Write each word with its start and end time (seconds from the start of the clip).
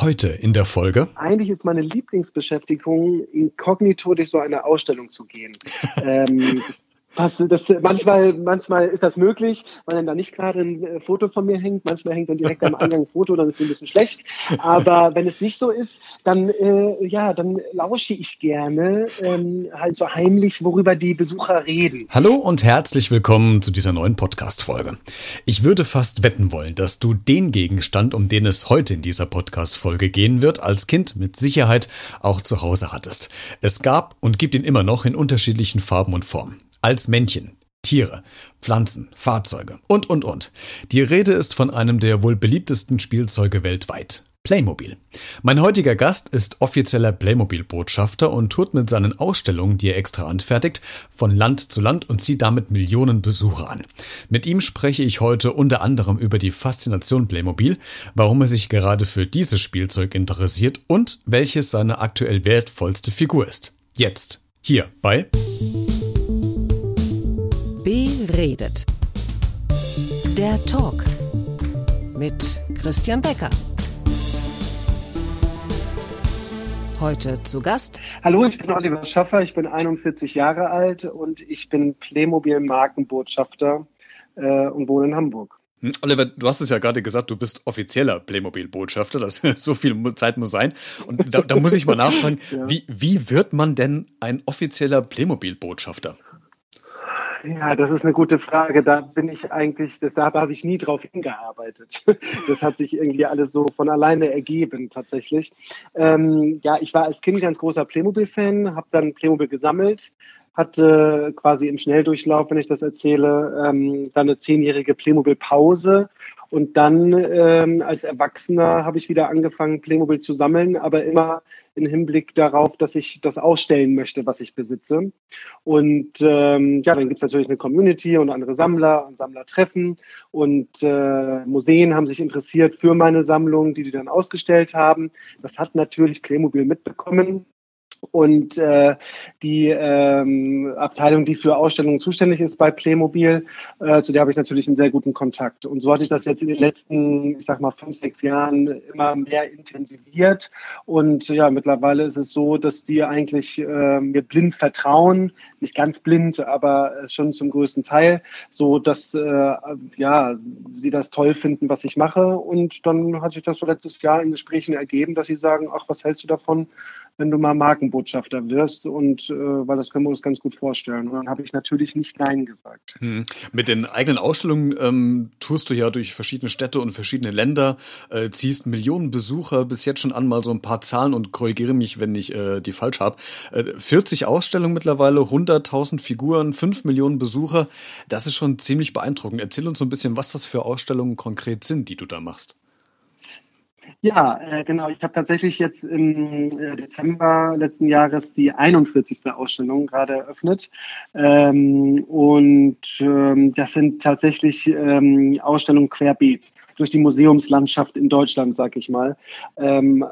Heute 0.00 0.28
in 0.28 0.52
der 0.52 0.64
Folge. 0.64 1.08
Eigentlich 1.16 1.50
ist 1.50 1.64
meine 1.64 1.80
Lieblingsbeschäftigung, 1.80 3.24
inkognito 3.32 4.14
durch 4.14 4.30
so 4.30 4.38
eine 4.38 4.64
Ausstellung 4.64 5.10
zu 5.10 5.24
gehen. 5.24 5.50
ähm, 6.04 6.62
das, 7.18 7.34
das, 7.48 7.62
manchmal, 7.82 8.32
manchmal 8.32 8.86
ist 8.86 9.02
das 9.02 9.16
möglich, 9.16 9.64
weil 9.86 9.96
dann 9.96 10.06
da 10.06 10.14
nicht 10.14 10.32
gerade 10.32 10.60
ein 10.60 10.84
äh, 10.84 11.00
Foto 11.00 11.28
von 11.28 11.46
mir 11.46 11.58
hängt. 11.58 11.84
Manchmal 11.84 12.14
hängt 12.14 12.28
dann 12.28 12.38
direkt 12.38 12.62
am 12.62 12.74
Eingang 12.76 13.02
ein 13.02 13.06
Foto, 13.06 13.34
dann 13.34 13.48
ist 13.48 13.56
es 13.56 13.62
ein 13.62 13.68
bisschen 13.68 13.86
schlecht. 13.88 14.24
Aber 14.58 15.14
wenn 15.14 15.26
es 15.26 15.40
nicht 15.40 15.58
so 15.58 15.70
ist, 15.70 15.98
dann, 16.24 16.48
äh, 16.48 17.04
ja, 17.04 17.32
dann 17.32 17.58
lausche 17.72 18.14
ich 18.14 18.38
gerne 18.38 19.06
ähm, 19.22 19.68
halt 19.74 19.96
so 19.96 20.08
heimlich, 20.08 20.62
worüber 20.62 20.94
die 20.94 21.14
Besucher 21.14 21.66
reden. 21.66 22.06
Hallo 22.10 22.34
und 22.34 22.62
herzlich 22.62 23.10
willkommen 23.10 23.62
zu 23.62 23.72
dieser 23.72 23.92
neuen 23.92 24.14
Podcast-Folge. 24.14 24.96
Ich 25.44 25.64
würde 25.64 25.84
fast 25.84 26.22
wetten 26.22 26.52
wollen, 26.52 26.74
dass 26.76 27.00
du 27.00 27.14
den 27.14 27.50
Gegenstand, 27.50 28.14
um 28.14 28.28
den 28.28 28.46
es 28.46 28.70
heute 28.70 28.94
in 28.94 29.02
dieser 29.02 29.26
Podcast-Folge 29.26 30.08
gehen 30.08 30.40
wird, 30.40 30.62
als 30.62 30.86
Kind 30.86 31.16
mit 31.16 31.36
Sicherheit 31.36 31.88
auch 32.20 32.42
zu 32.42 32.62
Hause 32.62 32.92
hattest. 32.92 33.30
Es 33.60 33.82
gab 33.82 34.14
und 34.20 34.38
gibt 34.38 34.54
ihn 34.54 34.64
immer 34.64 34.84
noch 34.84 35.04
in 35.04 35.16
unterschiedlichen 35.16 35.80
Farben 35.80 36.14
und 36.14 36.24
Formen 36.24 36.67
als 36.82 37.08
Männchen. 37.08 37.56
Tiere, 37.82 38.22
Pflanzen, 38.60 39.08
Fahrzeuge 39.14 39.78
und, 39.86 40.10
und, 40.10 40.24
und. 40.24 40.52
Die 40.92 41.00
Rede 41.00 41.32
ist 41.32 41.54
von 41.54 41.70
einem 41.70 42.00
der 42.00 42.22
wohl 42.22 42.36
beliebtesten 42.36 42.98
Spielzeuge 42.98 43.62
weltweit. 43.62 44.24
Playmobil. 44.42 44.96
Mein 45.42 45.60
heutiger 45.60 45.94
Gast 45.94 46.30
ist 46.30 46.60
offizieller 46.60 47.12
Playmobil-Botschafter 47.12 48.32
und 48.32 48.50
tourt 48.50 48.72
mit 48.72 48.88
seinen 48.88 49.18
Ausstellungen, 49.18 49.76
die 49.76 49.88
er 49.88 49.98
extra 49.98 50.26
anfertigt, 50.26 50.80
von 51.10 51.36
Land 51.36 51.70
zu 51.70 51.80
Land 51.80 52.08
und 52.08 52.22
zieht 52.22 52.40
damit 52.40 52.70
Millionen 52.70 53.20
Besucher 53.20 53.68
an. 53.68 53.84
Mit 54.30 54.46
ihm 54.46 54.60
spreche 54.60 55.02
ich 55.02 55.20
heute 55.20 55.52
unter 55.52 55.82
anderem 55.82 56.16
über 56.16 56.38
die 56.38 56.50
Faszination 56.50 57.28
Playmobil, 57.28 57.78
warum 58.14 58.40
er 58.40 58.48
sich 58.48 58.68
gerade 58.68 59.04
für 59.04 59.26
dieses 59.26 59.60
Spielzeug 59.60 60.14
interessiert 60.14 60.80
und 60.86 61.20
welches 61.26 61.70
seine 61.70 61.98
aktuell 61.98 62.44
wertvollste 62.46 63.10
Figur 63.10 63.46
ist. 63.46 63.76
Jetzt, 63.96 64.42
hier 64.62 64.88
bei 65.02 65.26
redet. 68.38 68.86
Der 70.38 70.64
Talk 70.64 71.04
mit 72.16 72.62
Christian 72.80 73.20
Becker. 73.20 73.50
Heute 77.00 77.42
zu 77.42 77.60
Gast. 77.60 78.00
Hallo, 78.22 78.44
ich 78.44 78.58
bin 78.58 78.70
Oliver 78.70 79.04
Schaffer, 79.04 79.42
ich 79.42 79.54
bin 79.54 79.66
41 79.66 80.36
Jahre 80.36 80.70
alt 80.70 81.04
und 81.04 81.40
ich 81.40 81.68
bin 81.68 81.96
Playmobil-Markenbotschafter 81.96 83.88
äh, 84.36 84.68
und 84.68 84.86
wohne 84.88 85.08
in 85.08 85.16
Hamburg. 85.16 85.56
Hm, 85.80 85.90
Oliver, 86.02 86.26
du 86.26 86.46
hast 86.46 86.60
es 86.60 86.70
ja 86.70 86.78
gerade 86.78 87.02
gesagt, 87.02 87.30
du 87.32 87.36
bist 87.36 87.62
offizieller 87.64 88.20
Playmobil-Botschafter. 88.20 89.18
Das 89.18 89.42
so 89.56 89.74
viel 89.74 90.14
Zeit 90.14 90.36
muss 90.36 90.52
sein. 90.52 90.74
Und 91.08 91.34
da, 91.34 91.42
da 91.42 91.56
muss 91.56 91.74
ich 91.74 91.86
mal 91.86 91.96
nachfragen, 91.96 92.38
ja. 92.52 92.70
wie, 92.70 92.84
wie 92.86 93.30
wird 93.30 93.52
man 93.52 93.74
denn 93.74 94.06
ein 94.20 94.44
offizieller 94.46 95.02
Playmobil-Botschafter? 95.02 96.16
Ja, 97.44 97.76
das 97.76 97.90
ist 97.90 98.04
eine 98.04 98.12
gute 98.12 98.38
Frage. 98.38 98.82
Da 98.82 99.00
bin 99.00 99.28
ich 99.28 99.52
eigentlich, 99.52 100.00
deshalb 100.00 100.34
habe 100.34 100.52
ich 100.52 100.64
nie 100.64 100.78
drauf 100.78 101.02
hingearbeitet. 101.02 102.02
Das 102.48 102.62
hat 102.62 102.76
sich 102.78 102.94
irgendwie 102.94 103.26
alles 103.26 103.52
so 103.52 103.66
von 103.76 103.88
alleine 103.88 104.32
ergeben, 104.32 104.90
tatsächlich. 104.90 105.52
Ähm, 105.94 106.58
ja, 106.62 106.76
ich 106.80 106.94
war 106.94 107.04
als 107.04 107.20
Kind 107.20 107.40
ganz 107.40 107.58
großer 107.58 107.84
Playmobil-Fan, 107.84 108.74
habe 108.74 108.86
dann 108.90 109.14
Playmobil 109.14 109.48
gesammelt, 109.48 110.12
hatte 110.54 111.32
quasi 111.36 111.68
im 111.68 111.78
Schnelldurchlauf, 111.78 112.50
wenn 112.50 112.58
ich 112.58 112.66
das 112.66 112.82
erzähle, 112.82 113.66
ähm, 113.66 114.10
dann 114.14 114.28
eine 114.28 114.38
zehnjährige 114.38 114.94
Playmobil-Pause 114.94 116.08
und 116.50 116.76
dann 116.76 117.12
ähm, 117.12 117.82
als 117.82 118.04
Erwachsener 118.04 118.84
habe 118.84 118.96
ich 118.96 119.08
wieder 119.08 119.28
angefangen, 119.28 119.80
Playmobil 119.82 120.18
zu 120.18 120.32
sammeln, 120.32 120.76
aber 120.76 121.04
immer 121.04 121.42
im 121.74 121.86
Hinblick 121.86 122.34
darauf, 122.34 122.76
dass 122.76 122.94
ich 122.94 123.20
das 123.20 123.38
ausstellen 123.38 123.94
möchte, 123.94 124.24
was 124.24 124.40
ich 124.40 124.54
besitze. 124.54 125.12
Und 125.62 126.20
ähm, 126.20 126.82
ja, 126.84 126.94
dann 126.94 127.08
gibt 127.08 127.18
es 127.18 127.22
natürlich 127.22 127.48
eine 127.48 127.58
Community 127.58 128.16
und 128.16 128.30
andere 128.30 128.54
Sammler 128.54 129.06
und 129.06 129.18
Sammlertreffen. 129.18 129.96
Und 130.30 130.82
äh, 130.82 131.44
Museen 131.44 131.94
haben 131.94 132.06
sich 132.06 132.20
interessiert 132.20 132.76
für 132.76 132.94
meine 132.94 133.24
Sammlung, 133.24 133.74
die 133.74 133.82
die 133.82 133.90
dann 133.90 134.08
ausgestellt 134.08 134.74
haben. 134.74 135.10
Das 135.42 135.58
hat 135.58 135.74
natürlich 135.74 136.22
Playmobil 136.22 136.64
mitbekommen 136.64 137.46
und 138.10 138.56
äh, 138.58 138.96
die 139.42 139.68
ähm, 139.68 140.74
Abteilung, 140.76 141.24
die 141.24 141.34
für 141.34 141.56
Ausstellungen 141.56 142.00
zuständig 142.00 142.40
ist 142.40 142.56
bei 142.56 142.70
Playmobil, 142.70 143.44
äh, 143.80 144.02
zu 144.02 144.12
der 144.12 144.20
habe 144.20 144.30
ich 144.30 144.36
natürlich 144.36 144.66
einen 144.66 144.76
sehr 144.76 144.90
guten 144.90 145.12
Kontakt. 145.12 145.66
Und 145.66 145.80
so 145.80 145.92
hatte 145.92 146.04
ich 146.04 146.08
das 146.08 146.24
jetzt 146.24 146.42
in 146.42 146.48
den 146.48 146.58
letzten, 146.58 147.38
ich 147.38 147.44
sag 147.44 147.60
mal, 147.60 147.70
fünf, 147.70 147.98
sechs 147.98 148.22
Jahren 148.22 148.80
immer 148.92 149.16
mehr 149.16 149.50
intensiviert. 149.50 150.50
Und 150.84 151.28
ja, 151.28 151.50
mittlerweile 151.50 152.04
ist 152.04 152.16
es 152.16 152.32
so, 152.32 152.56
dass 152.56 152.84
die 152.84 153.02
eigentlich 153.02 153.58
äh, 153.58 154.00
mir 154.00 154.22
blind 154.22 154.54
vertrauen, 154.54 155.32
nicht 155.60 155.74
ganz 155.74 156.00
blind, 156.00 156.40
aber 156.40 156.92
schon 157.08 157.32
zum 157.32 157.50
größten 157.50 157.82
Teil, 157.82 158.22
so 158.50 158.78
dass 158.78 159.14
äh, 159.14 159.54
ja 159.96 160.36
sie 160.76 160.90
das 160.90 161.10
toll 161.10 161.34
finden, 161.34 161.68
was 161.68 161.84
ich 161.84 161.96
mache. 161.96 162.26
Und 162.38 162.86
dann 162.86 163.20
hat 163.20 163.32
sich 163.32 163.42
das 163.42 163.58
so 163.58 163.66
letztes 163.66 164.00
Jahr 164.02 164.22
in 164.22 164.30
Gesprächen 164.30 164.74
ergeben, 164.74 165.14
dass 165.14 165.26
sie 165.26 165.36
sagen, 165.36 165.68
ach, 165.72 165.84
was 165.88 166.04
hältst 166.04 166.22
du 166.22 166.26
davon? 166.26 166.68
Wenn 167.18 167.30
du 167.32 167.36
mal 167.36 167.54
Markenbotschafter 167.54 168.48
wirst 168.48 168.86
und 168.86 169.28
äh, 169.28 169.34
weil 169.34 169.76
das 169.76 169.90
können 169.90 170.04
wir 170.04 170.10
uns 170.10 170.22
ganz 170.22 170.38
gut 170.38 170.54
vorstellen. 170.54 171.08
Und 171.08 171.14
dann 171.14 171.28
habe 171.28 171.42
ich 171.42 171.52
natürlich 171.52 171.96
nicht 171.96 172.18
Nein 172.18 172.46
gesagt. 172.46 172.94
Hm. 173.00 173.26
Mit 173.52 173.66
den 173.66 173.84
eigenen 173.86 174.18
Ausstellungen 174.18 174.76
ähm, 174.80 175.30
tust 175.40 175.68
du 175.68 175.74
ja 175.74 175.90
durch 175.90 176.14
verschiedene 176.14 176.48
Städte 176.48 176.80
und 176.80 176.92
verschiedene 176.92 177.32
Länder, 177.32 177.76
äh, 178.10 178.30
ziehst 178.30 178.66
Millionen 178.66 179.10
Besucher 179.10 179.64
bis 179.64 179.84
jetzt 179.84 180.00
schon 180.00 180.12
an, 180.12 180.28
mal 180.28 180.44
so 180.44 180.52
ein 180.52 180.62
paar 180.62 180.80
Zahlen 180.80 181.12
und 181.12 181.32
korrigiere 181.32 181.74
mich, 181.74 181.98
wenn 181.98 182.14
ich 182.14 182.34
äh, 182.34 182.60
die 182.60 182.72
falsch 182.72 183.00
habe. 183.00 183.16
Äh, 183.50 183.64
40 183.76 184.26
Ausstellungen 184.26 184.72
mittlerweile, 184.72 185.20
100.000 185.20 186.00
Figuren, 186.00 186.52
5 186.52 186.84
Millionen 186.84 187.18
Besucher. 187.18 187.66
Das 188.08 188.28
ist 188.28 188.36
schon 188.36 188.60
ziemlich 188.60 188.92
beeindruckend. 188.92 189.40
Erzähl 189.40 189.66
uns 189.66 189.78
so 189.78 189.84
ein 189.84 189.88
bisschen, 189.88 190.16
was 190.16 190.30
das 190.30 190.46
für 190.46 190.64
Ausstellungen 190.64 191.16
konkret 191.16 191.64
sind, 191.64 191.88
die 191.88 191.96
du 191.96 192.06
da 192.06 192.20
machst. 192.20 192.54
Ja, 194.00 194.38
äh, 194.40 194.62
genau. 194.62 194.88
Ich 194.90 195.02
habe 195.02 195.12
tatsächlich 195.12 195.58
jetzt 195.58 195.82
im 195.82 196.56
äh, 196.56 196.76
Dezember 196.76 197.56
letzten 197.58 197.88
Jahres 197.88 198.32
die 198.32 198.52
41. 198.52 199.26
Ausstellung 199.26 199.88
gerade 199.88 200.12
eröffnet. 200.18 200.70
Ähm, 201.14 202.04
und 202.04 202.78
ähm, 203.00 203.54
das 203.54 203.72
sind 203.72 204.00
tatsächlich 204.00 204.68
ähm, 204.68 205.40
Ausstellungen 205.42 205.88
querbeet 205.88 206.52
durch 206.76 206.90
die 206.90 206.98
Museumslandschaft 207.00 207.96
in 207.96 208.08
Deutschland, 208.08 208.54
sag 208.54 208.76
ich 208.76 208.88
mal. 208.88 209.16
Ähm, 209.56 210.04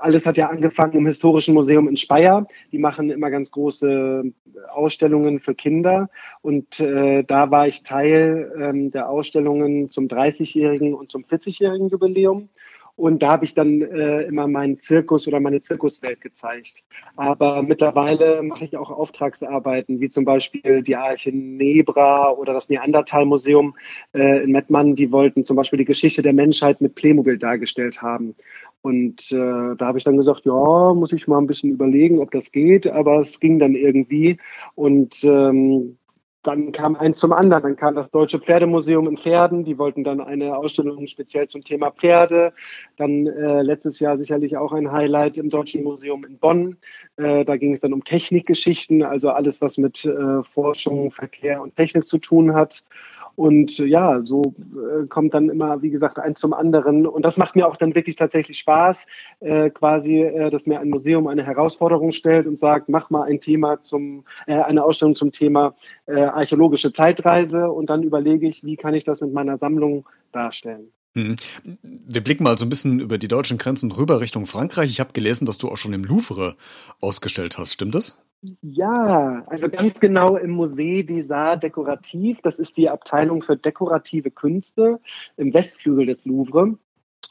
alles 0.00 0.24
hat 0.24 0.36
ja 0.36 0.48
angefangen 0.48 0.94
im 0.98 1.06
Historischen 1.06 1.54
Museum 1.54 1.88
in 1.88 1.96
Speyer. 1.96 2.46
Die 2.70 2.78
machen 2.78 3.10
immer 3.10 3.28
ganz 3.28 3.50
große 3.50 4.22
Ausstellungen 4.68 5.40
für 5.40 5.56
Kinder. 5.56 6.10
Und 6.42 6.78
äh, 6.78 7.24
da 7.24 7.50
war 7.50 7.66
ich 7.66 7.82
Teil 7.82 8.52
ähm, 8.56 8.92
der 8.92 9.08
Ausstellungen 9.08 9.88
zum 9.88 10.06
30-jährigen 10.06 10.94
und 10.94 11.10
zum 11.10 11.24
40-jährigen 11.24 11.88
Jubiläum. 11.88 12.48
Und 12.94 13.22
da 13.22 13.32
habe 13.32 13.44
ich 13.44 13.54
dann 13.54 13.80
äh, 13.80 14.22
immer 14.22 14.46
meinen 14.46 14.78
Zirkus 14.78 15.26
oder 15.26 15.40
meine 15.40 15.62
Zirkuswelt 15.62 16.20
gezeigt. 16.20 16.84
Aber 17.16 17.62
mittlerweile 17.62 18.42
mache 18.42 18.66
ich 18.66 18.76
auch 18.76 18.90
Auftragsarbeiten, 18.90 20.00
wie 20.00 20.10
zum 20.10 20.24
Beispiel 20.24 20.82
die 20.82 20.96
Arche 20.96 21.32
Nebra 21.32 22.30
oder 22.30 22.52
das 22.52 22.68
Neandertal-Museum 22.68 23.74
äh, 24.12 24.44
in 24.44 24.52
Mettmann. 24.52 24.94
Die 24.94 25.10
wollten 25.10 25.44
zum 25.44 25.56
Beispiel 25.56 25.78
die 25.78 25.86
Geschichte 25.86 26.22
der 26.22 26.34
Menschheit 26.34 26.80
mit 26.80 26.94
Playmobil 26.94 27.38
dargestellt 27.38 28.02
haben. 28.02 28.34
Und 28.82 29.32
äh, 29.32 29.76
da 29.76 29.86
habe 29.86 29.98
ich 29.98 30.04
dann 30.04 30.16
gesagt, 30.16 30.44
ja, 30.44 30.92
muss 30.94 31.12
ich 31.12 31.26
mal 31.28 31.38
ein 31.38 31.46
bisschen 31.46 31.70
überlegen, 31.70 32.18
ob 32.18 32.30
das 32.30 32.52
geht. 32.52 32.86
Aber 32.86 33.20
es 33.20 33.40
ging 33.40 33.58
dann 33.58 33.74
irgendwie. 33.74 34.38
Und 34.74 35.24
ähm, 35.24 35.96
dann 36.42 36.72
kam 36.72 36.96
eins 36.96 37.18
zum 37.18 37.32
anderen. 37.32 37.62
Dann 37.62 37.76
kam 37.76 37.94
das 37.94 38.10
Deutsche 38.10 38.38
Pferdemuseum 38.38 39.06
in 39.08 39.16
Pferden. 39.16 39.64
Die 39.64 39.78
wollten 39.78 40.04
dann 40.04 40.20
eine 40.20 40.56
Ausstellung 40.56 41.06
speziell 41.06 41.48
zum 41.48 41.62
Thema 41.62 41.90
Pferde. 41.90 42.52
Dann 42.96 43.26
äh, 43.26 43.62
letztes 43.62 44.00
Jahr 44.00 44.18
sicherlich 44.18 44.56
auch 44.56 44.72
ein 44.72 44.90
Highlight 44.90 45.38
im 45.38 45.50
Deutschen 45.50 45.84
Museum 45.84 46.24
in 46.24 46.38
Bonn. 46.38 46.76
Äh, 47.16 47.44
da 47.44 47.56
ging 47.56 47.72
es 47.72 47.80
dann 47.80 47.92
um 47.92 48.04
Technikgeschichten, 48.04 49.02
also 49.02 49.30
alles, 49.30 49.60
was 49.60 49.78
mit 49.78 50.04
äh, 50.04 50.42
Forschung, 50.42 51.12
Verkehr 51.12 51.62
und 51.62 51.76
Technik 51.76 52.06
zu 52.06 52.18
tun 52.18 52.54
hat. 52.54 52.84
Und 53.36 53.78
äh, 53.78 53.84
ja, 53.84 54.20
so 54.24 54.42
äh, 54.42 55.06
kommt 55.06 55.34
dann 55.34 55.48
immer, 55.48 55.82
wie 55.82 55.90
gesagt, 55.90 56.18
eins 56.18 56.40
zum 56.40 56.52
anderen. 56.52 57.06
Und 57.06 57.24
das 57.24 57.36
macht 57.36 57.56
mir 57.56 57.66
auch 57.66 57.76
dann 57.76 57.94
wirklich 57.94 58.16
tatsächlich 58.16 58.58
Spaß, 58.58 59.06
äh, 59.40 59.70
quasi, 59.70 60.22
äh, 60.22 60.50
dass 60.50 60.66
mir 60.66 60.80
ein 60.80 60.90
Museum 60.90 61.26
eine 61.26 61.44
Herausforderung 61.44 62.12
stellt 62.12 62.46
und 62.46 62.58
sagt, 62.58 62.88
mach 62.88 63.10
mal 63.10 63.24
ein 63.24 63.40
Thema 63.40 63.82
zum, 63.82 64.24
äh, 64.46 64.54
eine 64.54 64.84
Ausstellung 64.84 65.14
zum 65.14 65.32
Thema 65.32 65.74
äh, 66.06 66.20
archäologische 66.20 66.92
Zeitreise. 66.92 67.70
Und 67.70 67.90
dann 67.90 68.02
überlege 68.02 68.48
ich, 68.48 68.64
wie 68.64 68.76
kann 68.76 68.94
ich 68.94 69.04
das 69.04 69.20
mit 69.20 69.32
meiner 69.32 69.58
Sammlung 69.58 70.06
darstellen. 70.32 70.92
Mhm. 71.14 71.36
Wir 71.82 72.22
blicken 72.22 72.44
mal 72.44 72.56
so 72.56 72.64
ein 72.64 72.70
bisschen 72.70 73.00
über 73.00 73.18
die 73.18 73.28
deutschen 73.28 73.58
Grenzen 73.58 73.92
rüber 73.92 74.20
Richtung 74.20 74.46
Frankreich. 74.46 74.90
Ich 74.90 75.00
habe 75.00 75.12
gelesen, 75.12 75.44
dass 75.44 75.58
du 75.58 75.68
auch 75.68 75.76
schon 75.76 75.92
im 75.92 76.04
Louvre 76.04 76.56
ausgestellt 77.00 77.58
hast. 77.58 77.74
Stimmt 77.74 77.94
das? 77.94 78.22
Ja, 78.62 79.44
also 79.46 79.68
ganz 79.68 80.00
genau 80.00 80.36
im 80.36 80.56
Musée 80.56 81.04
des 81.04 81.30
Arts 81.30 81.60
Dekorativ. 81.60 82.40
Das 82.42 82.58
ist 82.58 82.76
die 82.76 82.88
Abteilung 82.88 83.42
für 83.42 83.56
dekorative 83.56 84.32
Künste 84.32 85.00
im 85.36 85.54
Westflügel 85.54 86.06
des 86.06 86.24
Louvre. 86.24 86.76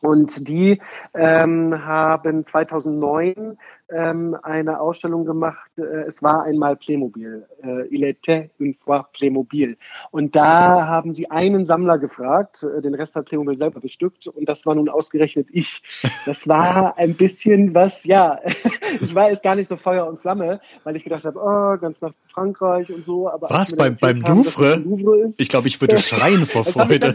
Und 0.01 0.47
die 0.47 0.81
ähm, 1.13 1.85
haben 1.85 2.45
2009 2.45 3.57
ähm, 3.91 4.37
eine 4.41 4.79
Ausstellung 4.79 5.25
gemacht. 5.25 5.69
Äh, 5.77 6.07
es 6.07 6.23
war 6.23 6.43
einmal 6.43 6.75
Playmobil. 6.75 7.45
Äh, 7.63 7.87
Il 7.89 8.03
était 8.03 8.49
une 8.59 8.73
fois 8.73 9.05
Playmobil. 9.13 9.77
Und 10.11 10.35
da 10.35 10.87
haben 10.87 11.13
sie 11.13 11.29
einen 11.29 11.65
Sammler 11.65 11.97
gefragt. 11.97 12.63
Äh, 12.63 12.81
den 12.81 12.95
Rest 12.95 13.15
hat 13.15 13.25
Playmobil 13.25 13.57
selber 13.57 13.79
bestückt. 13.79 14.27
Und 14.27 14.47
das 14.47 14.65
war 14.65 14.75
nun 14.75 14.89
ausgerechnet 14.89 15.47
ich. 15.51 15.83
Das 16.25 16.47
war 16.47 16.97
ein 16.97 17.15
bisschen 17.15 17.75
was, 17.75 18.03
ja, 18.05 18.39
ich 18.93 19.13
war 19.13 19.29
jetzt 19.29 19.43
gar 19.43 19.55
nicht 19.55 19.67
so 19.67 19.75
Feuer 19.75 20.07
und 20.07 20.21
Flamme, 20.21 20.61
weil 20.83 20.95
ich 20.95 21.03
gedacht 21.03 21.25
habe, 21.25 21.39
oh, 21.39 21.79
ganz 21.79 22.01
nach 22.01 22.13
Frankreich 22.27 22.91
und 22.91 23.03
so. 23.03 23.29
Aber 23.29 23.49
was, 23.49 23.75
beim, 23.75 23.97
beim 23.97 24.21
Louvre? 24.21 24.77
Louvre 24.77 25.31
ich 25.37 25.49
glaube, 25.49 25.67
ich 25.67 25.79
würde 25.81 25.97
schreien 25.99 26.45
vor 26.45 26.63
Freude. 26.63 27.13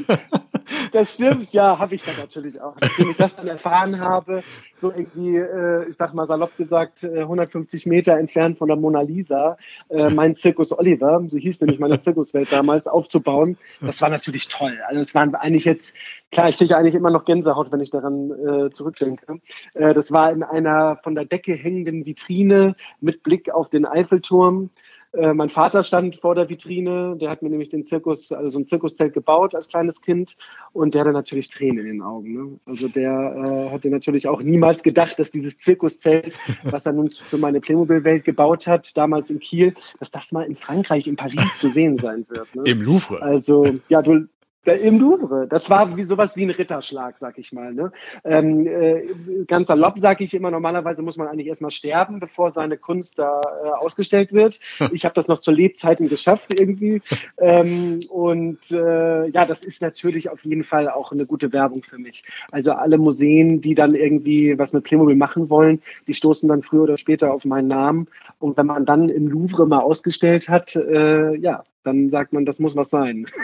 Das 0.97 1.13
stimmt, 1.13 1.53
ja, 1.53 1.79
habe 1.79 1.95
ich 1.95 2.03
dann 2.03 2.17
natürlich 2.17 2.61
auch. 2.61 2.75
Nachdem 2.81 3.11
ich 3.11 3.17
das 3.17 3.37
dann 3.37 3.47
erfahren 3.47 4.01
habe, 4.01 4.43
so 4.81 4.91
irgendwie, 4.91 5.37
äh, 5.37 5.89
ich 5.89 5.97
sag 5.97 6.15
mal 6.15 6.27
salopp 6.27 6.57
gesagt, 6.57 7.05
äh, 7.05 7.21
150 7.21 7.85
Meter 7.87 8.17
entfernt 8.17 8.57
von 8.59 8.69
der 8.69 8.79
Mona 8.79 9.03
Lisa, 9.03 9.59
äh, 9.91 10.09
mein 10.11 10.37
Zirkus 10.37 10.77
Oliver, 10.77 11.23
so 11.29 11.37
hieß 11.37 11.61
nämlich 11.61 11.79
meine 11.79 12.01
Zirkuswelt 12.01 12.51
damals, 12.51 12.87
aufzubauen. 12.87 13.59
Das 13.81 14.01
war 14.01 14.09
natürlich 14.09 14.49
toll. 14.49 14.79
Also 14.89 15.03
es 15.03 15.15
waren 15.15 15.35
eigentlich 15.35 15.67
jetzt, 15.67 15.95
klar, 16.33 16.49
ich 16.49 16.57
kriege 16.57 16.77
eigentlich 16.77 16.95
immer 16.95 17.11
noch 17.11 17.27
Gänsehaut, 17.27 17.71
wenn 17.71 17.81
ich 17.81 17.91
daran 17.91 18.31
äh, 18.31 18.71
zurückdenke. 18.71 19.41
Äh, 19.75 19.93
das 19.93 20.11
war 20.11 20.33
in 20.33 20.43
einer 20.43 20.97
von 21.03 21.15
der 21.15 21.27
Decke 21.27 21.53
hängenden 21.53 22.07
Vitrine 22.07 22.75
mit 23.01 23.23
Blick 23.23 23.51
auf 23.51 23.69
den 23.69 23.85
Eiffelturm. 23.85 24.71
Äh, 25.17 25.33
mein 25.35 25.49
Vater 25.49 25.83
stand 25.83 26.17
vor 26.17 26.35
der 26.35 26.49
Vitrine, 26.49 27.17
der 27.19 27.31
hat 27.31 27.43
mir 27.43 27.49
nämlich 27.49 27.71
den 27.71 27.87
Zirkus, 27.87 28.33
also 28.33 28.51
so 28.51 28.59
ein 28.59 28.67
Zirkuszelt 28.67 29.15
gebaut 29.15 29.55
als 29.55 29.69
kleines 29.69 30.01
Kind 30.03 30.37
und 30.73 30.95
der 30.95 31.03
hatte 31.03 31.13
natürlich 31.13 31.49
Tränen 31.49 31.79
in 31.79 31.87
den 31.87 32.03
Augen. 32.03 32.33
Ne? 32.35 32.61
Also 32.67 32.89
der 32.89 33.11
äh, 33.11 33.71
hatte 33.71 33.89
natürlich 33.89 34.29
auch 34.29 34.43
niemals 34.43 34.83
gedacht, 34.83 35.19
dass 35.19 35.31
dieses 35.31 35.59
Zirkuszelt, 35.59 36.35
was 36.71 36.85
er 36.85 36.93
nun 36.93 37.11
für 37.11 37.39
meine 37.39 37.61
Playmobil-Welt 37.61 38.25
gebaut 38.25 38.67
hat, 38.67 38.97
damals 38.97 39.31
in 39.31 39.39
Kiel, 39.39 39.75
dass 39.99 40.11
das 40.11 40.33
mal 40.33 40.43
in 40.43 40.57
Frankreich, 40.57 41.07
in 41.07 41.17
Paris 41.17 41.59
zu 41.59 41.69
sehen 41.69 41.97
sein 41.97 42.27
wird. 42.29 42.55
Ne? 42.55 42.63
Im 42.67 42.83
Louvre. 42.83 43.23
Also, 43.23 43.67
ja, 43.89 44.03
du, 44.03 44.29
im 44.73 44.99
Louvre. 44.99 45.47
Das 45.49 45.69
war 45.71 45.97
wie 45.97 46.05
sowas 46.05 46.37
wie 46.37 46.45
ein 46.45 46.51
Ritterschlag, 46.51 47.17
sag 47.17 47.39
ich 47.39 47.53
mal. 47.53 47.73
Ne? 47.73 47.93
Ähm, 48.25 48.67
äh, 48.67 49.45
ganz 49.47 49.69
salopp 49.69 49.99
sage 49.99 50.25
ich 50.25 50.35
immer, 50.35 50.51
normalerweise 50.51 51.03
muss 51.03 51.17
man 51.17 51.29
eigentlich 51.29 51.47
erstmal 51.47 51.71
sterben, 51.71 52.21
bevor 52.21 52.51
seine 52.51 52.77
Kunst 52.77 53.19
da 53.19 53.41
äh, 53.41 53.69
ausgestellt 53.69 54.33
wird. 54.33 54.61
Ich 54.93 55.05
habe 55.05 55.15
das 55.15 55.29
noch 55.29 55.41
zu 55.41 55.51
Lebzeiten 55.51 56.09
geschafft 56.09 56.59
irgendwie. 56.59 57.01
Ähm, 57.39 58.01
und 58.09 58.59
äh, 58.71 59.29
ja, 59.29 59.45
das 59.47 59.61
ist 59.61 59.83
natürlich 59.83 60.31
auf 60.31 60.45
jeden 60.45 60.65
Fall 60.65 60.89
auch 60.89 61.13
eine 61.13 61.27
gute 61.27 61.53
Werbung 61.53 61.83
für 61.83 61.99
mich. 61.99 62.23
Also 62.51 62.73
alle 62.73 62.99
Museen, 62.99 63.61
die 63.61 63.75
dann 63.75 63.95
irgendwie 63.95 64.59
was 64.59 64.73
mit 64.73 64.85
Playmobil 64.85 65.17
machen 65.17 65.51
wollen, 65.51 65.81
die 66.07 66.15
stoßen 66.15 66.49
dann 66.49 66.63
früher 66.63 66.83
oder 66.83 66.99
später 66.99 67.33
auf 67.33 67.45
meinen 67.45 67.69
Namen. 67.69 68.09
Und 68.39 68.57
wenn 68.57 68.67
man 68.67 68.85
dann 68.85 69.09
im 69.09 69.29
Louvre 69.29 69.67
mal 69.67 69.81
ausgestellt 69.81 70.49
hat, 70.49 70.77
äh, 70.77 71.37
ja, 71.37 71.65
dann 71.87 72.11
sagt 72.11 72.33
man, 72.33 72.45
das 72.45 72.59
muss 72.59 72.77
was 72.77 72.91
sein. 72.91 73.27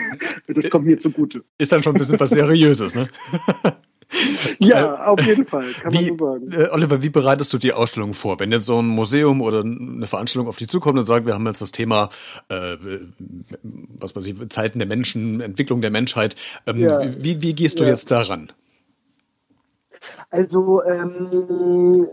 Das 0.47 0.69
kommt 0.69 0.85
mir 0.85 0.99
zugute. 0.99 1.43
Ist 1.57 1.71
dann 1.71 1.81
schon 1.81 1.95
ein 1.95 1.97
bisschen 1.97 2.19
was 2.19 2.29
Seriöses, 2.41 2.95
ne? 2.95 3.07
ja, 4.59 5.05
auf 5.05 5.25
jeden 5.25 5.45
Fall, 5.45 5.65
kann 5.81 5.93
wie, 5.93 6.11
man 6.11 6.17
so 6.17 6.31
sagen. 6.31 6.51
Äh, 6.51 6.67
Oliver, 6.71 7.01
wie 7.01 7.09
bereitest 7.09 7.53
du 7.53 7.57
die 7.57 7.73
Ausstellung 7.73 8.13
vor? 8.13 8.39
Wenn 8.39 8.51
jetzt 8.51 8.65
so 8.65 8.79
ein 8.79 8.87
Museum 8.87 9.41
oder 9.41 9.61
eine 9.61 10.05
Veranstaltung 10.05 10.47
auf 10.47 10.57
dich 10.57 10.67
zukommt 10.67 10.99
und 10.99 11.05
sagt, 11.05 11.25
wir 11.25 11.33
haben 11.33 11.45
jetzt 11.47 11.61
das 11.61 11.71
Thema, 11.71 12.09
äh, 12.49 12.75
was 13.99 14.15
weiß 14.15 14.27
ich, 14.27 14.49
Zeiten 14.49 14.79
der 14.79 14.87
Menschen, 14.87 15.41
Entwicklung 15.41 15.81
der 15.81 15.91
Menschheit, 15.91 16.35
ähm, 16.67 16.79
ja. 16.79 17.01
wie, 17.17 17.41
wie 17.41 17.53
gehst 17.53 17.79
du 17.79 17.83
ja. 17.83 17.89
jetzt 17.89 18.11
daran? 18.11 18.51
Also 20.33 20.83
ähm, 20.83 22.07